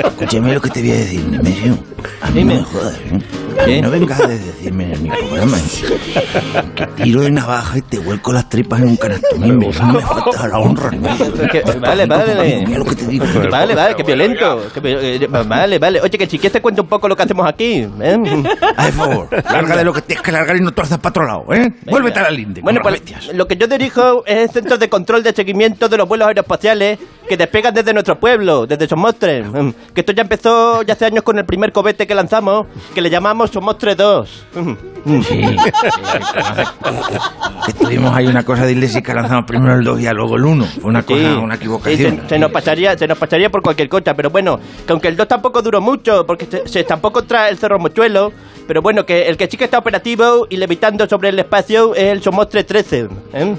Escúchame 0.05 0.55
lo 0.55 0.61
que 0.61 0.71
te 0.71 0.81
voy 0.81 0.91
a 0.91 0.95
decir, 0.95 1.25
Nemesio. 1.29 1.79
A 2.21 2.31
mí 2.31 2.45
no 2.45 2.55
me 2.55 2.63
jodas, 2.63 2.99
¿eh? 3.67 3.81
No 3.83 3.91
vengas 3.91 4.21
a 4.21 4.27
decirme 4.27 4.93
en 4.93 5.03
mi 5.03 5.11
programa 5.11 5.59
¿eh? 5.59 6.65
que 6.75 6.87
tiro 7.03 7.23
de 7.23 7.31
navaja 7.31 7.79
y 7.79 7.83
te 7.83 7.99
vuelco 7.99 8.33
las 8.33 8.49
tripas 8.49 8.81
en 8.81 8.89
un 8.89 8.97
canasto. 8.97 9.27
Me, 9.39 9.53
me, 9.53 9.73
falta 9.73 10.49
la 10.49 10.59
honra, 10.59 10.91
Nemesio. 10.91 11.24
Vale, 11.81 12.07
vale. 12.07 12.65
Mira 12.67 12.79
lo 12.79 12.85
que 12.85 12.97
te 12.97 13.07
digo. 13.07 13.25
Vale, 13.51 13.75
vale, 13.75 13.95
qué 13.97 14.03
violento. 14.03 14.61
vi- 14.83 14.97
eh, 14.99 15.29
vale, 15.47 15.79
vale. 15.79 16.01
Oye, 16.01 16.19
que 16.19 16.27
si 16.27 16.39
quieres 16.39 16.53
te 16.53 16.61
cuento 16.63 16.83
un 16.83 16.89
poco 16.89 17.09
lo 17.09 17.17
que 17.17 17.23
hacemos 17.23 17.47
aquí. 17.49 17.87
¿eh? 18.01 18.19
Ay, 18.77 18.93
por 18.93 19.09
favor, 19.09 19.29
larga 19.53 19.77
de 19.77 19.85
lo 19.85 19.93
que 19.93 20.03
tienes 20.03 20.23
que 20.23 20.33
largar 20.33 20.57
y 20.57 20.61
no 20.61 20.73
torzas 20.73 20.99
para 20.99 21.11
otro 21.11 21.27
lado, 21.27 21.45
¿eh? 21.55 21.73
Vuélvete 21.87 22.19
a 22.21 22.25
la 22.25 22.31
linde. 22.31 22.61
Bueno, 22.61 22.81
pues 22.83 23.03
lo 23.33 23.47
que 23.47 23.57
yo 23.57 23.67
dirijo 23.67 24.25
es 24.27 24.37
el 24.45 24.51
centro 24.51 24.79
de 24.79 24.89
control 24.89 25.23
de 25.23 25.33
seguimiento 25.33 25.89
de 25.89 25.97
los 25.97 26.09
vuelos 26.09 26.29
aeroespaciales 26.29 26.99
que 27.29 27.37
despegan 27.37 27.75
desde 27.75 27.93
nuestro 27.93 28.19
pueblo, 28.21 28.67
desde 28.67 28.87
Somostre. 28.89 29.43
Mm, 29.43 29.73
Que 29.95 30.01
esto 30.01 30.13
ya 30.13 30.23
empezó 30.23 30.83
ya 30.83 30.95
hace 30.95 31.07
años 31.07 31.23
con 31.25 31.39
el 31.39 31.45
primer 31.47 31.73
cohete 31.73 32.07
que 32.07 32.15
lanzamos, 32.15 32.67
que 32.95 33.01
le 33.01 33.11
llamamos 33.11 33.51
Somostre 33.51 33.95
2. 33.95 34.47
Mm. 34.55 34.73
Sí, 35.23 35.41
que 37.67 37.73
tuvimos 37.75 38.15
ahí 38.15 38.27
una 38.27 38.43
cosa 38.43 38.65
de 38.65 38.73
iglesia 38.73 39.03
que 39.03 39.13
lanzamos 39.15 39.45
primero 39.47 39.75
el 39.75 39.85
2 39.85 40.01
y 40.01 40.09
luego 40.09 40.37
el 40.37 40.45
1. 40.45 40.65
Fue 40.81 40.91
una 40.91 41.03
cosa, 41.03 41.14
Sí. 41.19 41.25
una 41.43 41.55
equivocación. 41.55 42.21
se, 42.23 42.29
se 42.31 42.39
nos 42.39 42.51
pasaría, 42.51 42.97
se 42.99 43.07
nos 43.07 43.19
pasaría 43.19 43.51
por 43.51 43.63
cualquier 43.63 43.89
cosa, 43.89 44.15
pero 44.15 44.31
bueno, 44.31 44.59
que 44.87 44.93
aunque 44.93 45.09
el 45.09 45.17
2 45.17 45.29
tampoco 45.29 45.63
duró 45.63 45.81
mucho, 45.81 46.25
porque 46.27 46.47
se, 46.47 46.67
se 46.69 46.81
estampó 46.81 47.13
contra 47.13 47.49
el 47.49 47.59
Cerro 47.59 47.79
Mochuelo, 47.79 48.33
pero 48.67 48.81
bueno, 48.83 49.05
que 49.05 49.27
el 49.29 49.37
que 49.37 49.47
sí 49.47 49.57
que 49.57 49.65
está 49.65 49.79
operativo 49.79 50.47
y 50.49 50.57
levitando 50.57 51.07
sobre 51.09 51.29
el 51.31 51.39
espacio 51.39 51.95
es 51.95 52.05
el 52.05 52.23
Somostre 52.23 52.65
13. 52.65 53.09
¿eh? 53.35 53.55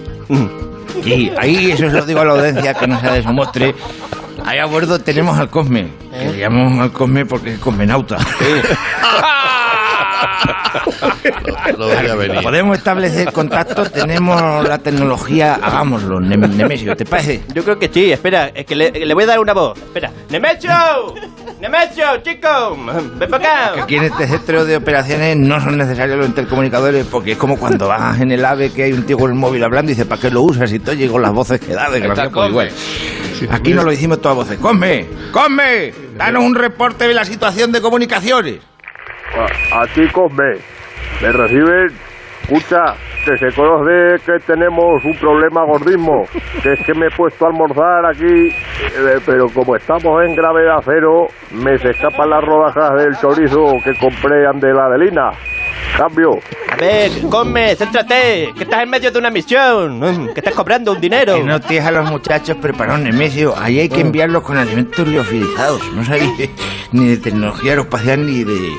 Sí, 1.04 1.32
ahí 1.38 1.72
eso 1.72 1.90
se 1.90 1.96
lo 1.98 2.06
digo 2.06 2.22
a 2.22 2.26
la 2.26 2.32
audiencia 2.34 2.74
que 2.74 2.88
no 2.88 3.00
sea 3.00 3.14
de 3.14 3.24
Somostre. 3.24 3.76
Ahí 4.44 4.60
a 4.60 4.66
bordo 4.66 5.00
tenemos 5.00 5.38
al 5.38 5.50
Cosme, 5.50 5.88
que 6.12 6.26
le 6.32 6.38
llamamos 6.40 6.80
al 6.80 6.92
Cosme 6.92 7.26
porque 7.26 7.54
es 7.54 7.60
cosmenauta. 7.60 8.18
Lo 11.78 11.88
veía 11.88 12.16
venir. 12.16 12.42
Podemos 12.42 12.78
establecer 12.78 13.32
contacto, 13.32 13.84
tenemos 13.90 14.68
la 14.68 14.78
tecnología, 14.78 15.56
hagámoslo, 15.56 16.20
Nem- 16.20 16.48
Nemesio, 16.50 16.96
¿te 16.96 17.06
parece? 17.06 17.42
Yo 17.54 17.64
creo 17.64 17.78
que 17.80 17.90
sí, 17.92 18.12
espera, 18.12 18.48
es 18.48 18.66
que 18.66 18.76
le, 18.76 18.92
le 18.92 19.14
voy 19.14 19.24
a 19.24 19.28
dar 19.28 19.40
una 19.40 19.54
voz. 19.54 19.78
Espera. 19.78 20.12
¡Nemesio! 20.30 20.72
¡Nemesio, 21.62 22.06
chico! 22.24 22.78
¡Ven 23.18 23.30
para 23.30 23.72
acá! 23.72 23.84
aquí 23.84 23.96
en 23.96 24.04
este 24.06 24.28
centro 24.28 24.66
de 24.66 24.76
operaciones 24.78 25.38
no 25.38 25.60
son 25.62 25.78
necesarios 25.78 26.18
los 26.18 26.28
intercomunicadores 26.28 27.06
porque 27.06 27.34
es 27.34 27.38
como 27.38 27.58
cuando 27.58 27.88
vas 27.88 28.20
en 28.20 28.32
el 28.32 28.44
AVE 28.44 28.72
que 28.72 28.84
hay 28.84 28.94
un 28.94 29.04
tío 29.04 29.18
con 29.18 29.32
el 29.32 29.38
móvil 29.38 29.64
hablando 29.64 29.92
y 29.92 29.96
dice 29.96 30.06
¿para 30.06 30.22
qué 30.22 30.30
lo 30.32 30.42
usas? 30.42 30.72
Y 30.72 30.82
oyes 30.90 31.10
con 31.10 31.22
las 31.22 31.32
voces 31.32 31.60
que 31.60 31.74
da, 31.74 31.90
desgraciado, 31.90 32.32
pues 32.32 32.50
igual. 32.50 32.72
Aquí 33.52 33.74
no 33.74 33.84
lo 33.84 33.92
hicimos 33.92 34.22
todas 34.22 34.36
voces. 34.38 34.58
¡Come! 34.60 35.06
¡Come! 35.32 35.94
Danos 36.18 36.44
un 36.44 36.56
reporte 36.56 37.08
de 37.08 37.14
la 37.14 37.26
situación 37.26 37.72
de 37.72 37.82
comunicaciones. 37.82 38.60
Aquí 39.74 40.08
come. 40.12 40.58
Me 41.22 41.32
reciben. 41.32 41.88
Escucha, 42.44 42.94
que 43.26 43.38
se 43.38 43.56
conoce 43.56 44.24
que 44.24 44.40
tenemos 44.46 45.04
un 45.04 45.18
problema 45.18 45.66
gordismo. 45.66 46.26
Que 46.62 46.74
es 46.74 46.80
que 46.86 46.94
me 46.94 47.08
he 47.08 47.10
puesto 47.10 47.46
a 47.46 47.50
almorzar 47.50 48.06
aquí, 48.06 48.50
eh, 48.50 49.20
pero 49.26 49.48
como 49.50 49.76
estamos 49.76 50.24
en 50.24 50.36
gravedad 50.36 50.78
cero, 50.86 51.28
me 51.52 51.78
se 51.80 51.90
escapan 51.90 52.30
las 52.30 52.44
rodajas 52.44 53.04
del 53.04 53.18
chorizo 53.20 53.78
que 53.84 53.98
compré 53.98 54.46
ante 54.48 54.72
la 54.72 54.86
Adelina. 54.86 55.32
Cambio. 55.98 56.32
A 56.70 56.76
ver, 56.76 57.10
come, 57.30 57.76
céntrate, 57.76 58.52
que 58.56 58.64
estás 58.64 58.84
en 58.84 58.90
medio 58.90 59.10
de 59.10 59.18
una 59.18 59.32
misión, 59.32 60.00
mm, 60.00 60.34
que 60.34 60.42
estás 60.42 60.54
cobrando 60.54 60.92
un 60.92 61.00
dinero. 61.00 61.36
Que 61.36 61.44
no 61.44 61.60
tienes 61.62 61.88
a 61.88 61.92
los 61.92 62.12
muchachos 62.12 62.58
preparados, 62.58 63.02
Nemesio. 63.02 63.54
Ahí 63.58 63.80
hay 63.80 63.90
que 63.90 64.02
enviarlos 64.02 64.44
con 64.44 64.58
alimentos 64.58 65.08
liofilizados. 65.08 65.82
No 65.94 66.04
sabéis 66.04 66.50
ni 66.92 67.08
de 67.08 67.18
tecnología 67.18 67.72
aeroespacial 67.72 68.26
ni 68.26 68.44
de 68.44 68.72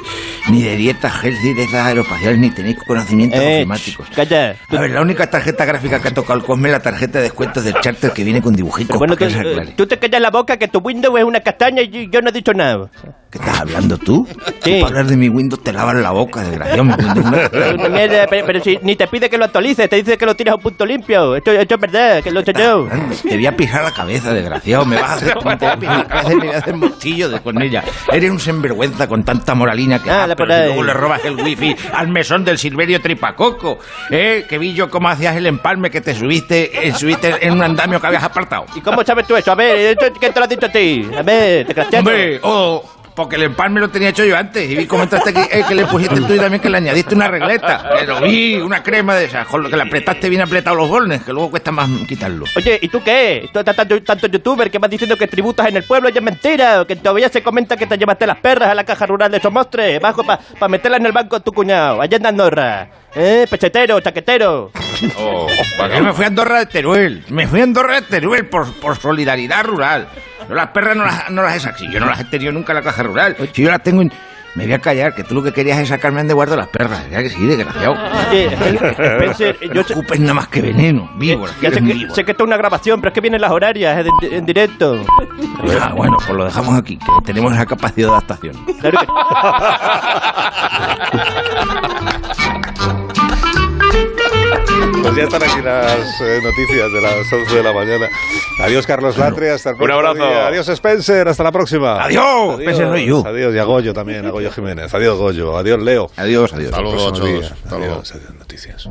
ni 0.48 0.62
de 0.62 0.76
dietas 0.76 1.12
healthy 1.24 1.54
de 1.54 1.64
esas 1.64 1.86
aeroespaciales 1.86 2.38
ni 2.38 2.50
tenéis 2.50 2.76
conocimientos 2.86 3.40
Eh, 3.40 3.56
ofimáticos. 3.58 4.06
Calla. 4.14 4.56
A 4.70 4.80
ver, 4.80 4.90
la 4.90 5.00
única 5.02 5.28
tarjeta 5.28 5.64
gráfica 5.64 6.00
que 6.00 6.08
ha 6.08 6.14
tocado 6.14 6.38
el 6.38 6.44
Cosme 6.44 6.68
es 6.68 6.72
la 6.72 6.80
tarjeta 6.80 7.18
de 7.18 7.24
descuentos 7.24 7.64
del 7.64 7.74
charter 7.80 8.12
que 8.12 8.24
viene 8.24 8.40
con 8.42 8.54
dibujitos. 8.54 8.96
Bueno, 8.98 9.16
tú, 9.16 9.24
eh, 9.24 9.74
tú 9.76 9.86
te 9.86 9.98
callas 9.98 10.20
la 10.20 10.30
boca 10.30 10.56
que 10.56 10.68
tu 10.68 10.78
Windows 10.78 11.18
es 11.18 11.24
una 11.24 11.40
castaña 11.40 11.82
y 11.82 12.08
yo 12.10 12.20
no 12.22 12.28
he 12.30 12.32
dicho 12.32 12.52
nada. 12.52 12.88
¿Qué 13.30 13.38
estás 13.38 13.60
hablando 13.60 13.98
tú? 13.98 14.26
Sí. 14.62 14.74
Para 14.80 14.86
hablar 14.86 15.06
de 15.06 15.16
mi 15.16 15.28
Windows 15.28 15.62
te 15.62 15.72
lavas 15.72 15.96
la 15.96 16.10
boca, 16.12 16.42
desgraciado. 16.42 16.84
Mi 16.84 16.92
Windows 16.94 17.90
mierda, 17.90 18.26
pero, 18.30 18.46
pero 18.46 18.60
si 18.62 18.78
ni 18.82 18.94
te 18.96 19.06
pide 19.08 19.28
que 19.28 19.36
lo 19.36 19.44
actualices, 19.46 19.88
te 19.90 19.96
dice 19.96 20.16
que 20.16 20.24
lo 20.26 20.34
tires 20.36 20.52
a 20.52 20.56
un 20.56 20.62
punto 20.62 20.86
limpio. 20.86 21.34
Esto, 21.36 21.50
esto 21.52 21.74
es 21.74 21.80
verdad, 21.80 22.22
que 22.22 22.30
lo 22.30 22.40
he 22.40 22.42
hecho 22.42 22.52
yo. 22.52 22.88
Te 23.22 23.34
voy 23.36 23.46
a 23.46 23.56
pisar 23.56 23.82
la 23.82 23.90
cabeza, 23.90 24.32
desgraciado. 24.32 24.84
Me 24.86 24.96
vas 24.96 25.10
a 25.10 25.14
hacer, 25.14 25.34
te 25.34 25.40
voy 25.44 25.52
a 25.52 25.76
pisar 25.78 25.98
la 25.98 26.04
cabeza 26.06 26.32
y 26.32 26.36
me 26.36 26.46
voy 26.46 26.54
a 26.54 26.58
hacer 26.58 26.76
mostillo 26.76 27.28
de 27.28 27.40
con 27.40 27.60
ella. 27.60 27.82
Eres 28.12 28.30
un 28.30 28.38
sinvergüenza 28.40 29.08
con 29.08 29.24
tanta 29.24 29.54
moralina 29.54 30.00
que 30.02 30.10
Ah, 30.10 30.26
pero 30.36 30.54
si 30.54 30.64
luego 30.64 30.82
le 30.82 30.92
robas 30.92 31.24
el 31.24 31.36
wifi 31.36 31.74
al 31.92 32.08
mesón 32.08 32.44
del 32.44 32.58
Silverio 32.58 33.00
Tripacoco. 33.00 33.78
¿Eh? 34.10 34.44
Que 34.48 34.58
vi 34.58 34.74
yo 34.74 34.90
cómo 34.90 35.08
hacías 35.08 35.36
el 35.36 35.46
empalme 35.46 35.90
que 35.90 36.00
te 36.00 36.14
subiste, 36.14 36.86
eh, 36.86 36.92
subiste 36.92 37.46
en 37.46 37.54
un 37.54 37.62
andamio 37.62 38.00
que 38.00 38.06
habías 38.06 38.24
apartado. 38.24 38.66
¿Y 38.74 38.80
cómo 38.80 39.02
sabes 39.04 39.26
tú 39.26 39.36
eso? 39.36 39.52
A 39.52 39.54
ver, 39.54 39.76
¿esto 39.76 40.06
¿quién 40.18 40.32
te 40.32 40.38
lo 40.38 40.44
ha 40.44 40.48
dicho 40.48 40.66
a 40.66 40.70
ti? 40.70 41.08
A 41.16 41.22
ver, 41.22 41.66
desgraciado. 41.66 41.98
Hombre, 41.98 42.40
oh, 42.42 42.84
porque 43.16 43.36
el 43.36 43.42
empalme 43.44 43.80
lo 43.80 43.88
tenía 43.88 44.10
hecho 44.10 44.24
yo 44.24 44.36
antes. 44.36 44.70
Y 44.70 44.76
vi 44.76 44.86
cómo 44.86 45.02
entraste 45.02 45.30
aquí, 45.30 45.40
eh, 45.50 45.64
que 45.66 45.74
le 45.74 45.86
pusiste 45.86 46.20
tú 46.20 46.34
y 46.34 46.36
también 46.38 46.60
que 46.60 46.68
le 46.68 46.76
añadiste 46.76 47.14
una 47.14 47.28
regleta. 47.28 47.90
Pero 47.98 48.20
vi 48.20 48.56
una 48.56 48.82
crema 48.82 49.16
de 49.16 49.24
esas, 49.24 49.48
con 49.48 49.62
lo 49.62 49.70
que 49.70 49.76
le 49.76 49.82
apretaste 49.82 50.28
bien 50.28 50.42
apretado 50.42 50.76
los 50.76 50.88
bornes, 50.88 51.24
que 51.24 51.32
luego 51.32 51.50
cuesta 51.50 51.72
más 51.72 51.88
quitarlo. 52.06 52.44
Oye, 52.54 52.78
¿y 52.80 52.88
tú 52.88 53.02
qué? 53.02 53.48
Tú 53.52 53.64
tanto, 53.64 54.02
tanto 54.02 54.26
youtuber 54.26 54.70
que 54.70 54.78
vas 54.78 54.90
diciendo 54.90 55.16
que 55.16 55.26
tributas 55.26 55.66
en 55.68 55.78
el 55.78 55.82
pueblo 55.82 56.08
es 56.08 56.22
mentira. 56.22 56.84
Que 56.86 56.96
todavía 56.96 57.28
se 57.30 57.42
comenta 57.42 57.76
que 57.76 57.86
te 57.86 57.96
llevaste 57.96 58.26
las 58.26 58.38
perras 58.38 58.68
a 58.68 58.74
la 58.74 58.84
caja 58.84 59.06
rural 59.06 59.32
de 59.32 59.40
Somostre, 59.40 59.98
bajo 59.98 60.22
para 60.22 60.68
meterlas 60.68 61.00
en 61.00 61.06
el 61.06 61.12
banco 61.12 61.38
de 61.38 61.44
tu 61.44 61.52
cuñado, 61.52 62.02
allá 62.02 62.18
en 62.18 62.26
Andorra. 62.26 62.88
¿Eh? 63.18 63.46
Pechetero, 63.48 63.98
chaquetero. 64.00 64.70
Yo 65.00 66.02
me 66.02 66.12
fui 66.12 66.24
a 66.24 66.28
Andorra 66.28 66.58
de 66.60 66.66
Teruel. 66.66 67.24
Me 67.30 67.46
fui 67.46 67.60
a 67.60 67.64
Andorra 67.64 67.94
de 67.96 68.02
Teruel 68.02 68.46
por, 68.48 68.70
por 68.74 68.96
solidaridad 68.96 69.64
rural. 69.64 70.06
Yo 70.48 70.54
las 70.54 70.68
perras 70.68 70.96
no 70.96 71.04
las, 71.04 71.30
no 71.30 71.42
las 71.42 71.56
he 71.56 71.60
sacado. 71.60 71.86
Yo 71.90 71.98
no 72.00 72.06
las 72.06 72.20
he 72.20 72.24
tenido 72.24 72.52
nunca 72.52 72.72
en 72.72 72.76
la 72.76 72.82
caja 72.82 73.02
rural. 73.02 73.36
Si 73.52 73.62
yo 73.62 73.70
las 73.70 73.82
tengo 73.82 74.02
en... 74.02 74.12
Me 74.54 74.64
voy 74.64 74.72
a 74.72 74.78
callar, 74.78 75.14
que 75.14 75.22
tú 75.22 75.34
lo 75.34 75.42
que 75.42 75.52
querías 75.52 75.78
es 75.80 75.88
sacarme 75.88 76.24
de 76.24 76.32
guardo 76.32 76.56
las 76.56 76.68
perras. 76.68 77.04
¿Verdad 77.10 77.24
que 77.24 77.28
sí, 77.28 77.44
desgraciado? 77.46 77.94
Oye, 78.30 78.46
Spencer, 78.54 79.58
yo 79.60 79.74
no 79.74 79.80
escupes 79.82 80.18
nada 80.18 80.32
más 80.32 80.48
que 80.48 80.62
veneno. 80.62 81.10
Víbora, 81.16 81.52
Ya 81.60 81.68
sé 81.70 81.74
que, 81.76 81.80
víbora. 81.92 82.14
sé 82.14 82.24
que 82.24 82.30
esto 82.30 82.44
es 82.44 82.46
una 82.48 82.56
grabación, 82.56 83.00
pero 83.02 83.10
es 83.10 83.14
que 83.14 83.20
vienen 83.20 83.42
las 83.42 83.50
horarias 83.50 84.06
en, 84.22 84.32
en 84.32 84.46
directo. 84.46 85.04
Ah, 85.78 85.92
bueno, 85.94 86.16
pues 86.16 86.30
lo 86.30 86.46
dejamos 86.46 86.74
aquí, 86.78 86.96
que 86.96 87.04
tenemos 87.26 87.52
esa 87.52 87.66
capacidad 87.66 88.06
de 88.08 88.12
adaptación. 88.14 88.54
Claro 88.80 88.98
que- 88.98 89.06
ya 95.16 95.22
están 95.24 95.42
aquí 95.42 95.62
las 95.62 96.20
eh, 96.20 96.40
noticias 96.42 96.92
de 96.92 97.00
las 97.00 97.32
11 97.32 97.56
de 97.56 97.62
la 97.62 97.72
mañana. 97.72 98.08
Adiós, 98.60 98.86
Carlos 98.86 99.16
Latre. 99.16 99.50
Hasta 99.50 99.70
el 99.70 99.74
Un 99.76 99.80
próximo 99.80 100.08
abrazo. 100.08 100.28
día. 100.30 100.46
Adiós, 100.48 100.68
Spencer. 100.68 101.28
Hasta 101.28 101.42
la 101.42 101.52
próxima. 101.52 102.02
Adiós. 102.04 102.60
Spencer 102.60 102.88
soy 102.88 103.06
yo. 103.06 103.22
Adiós. 103.26 103.54
Y 103.54 103.58
a 103.58 103.64
Goyo 103.64 103.92
también, 103.94 104.26
a 104.26 104.30
Goyo 104.30 104.50
Jiménez. 104.52 104.92
Adiós, 104.94 105.16
Goyo. 105.18 105.56
Adiós, 105.56 105.80
Leo. 105.82 106.10
Adiós, 106.16 106.52
adiós. 106.52 106.70
Hasta 106.72 106.82
luego 106.82 107.08
a 107.08 107.12
todos. 107.12 107.20
Adiós, 107.22 107.52
luego. 107.70 107.94
adiós, 107.94 108.14
noticias. 108.38 108.88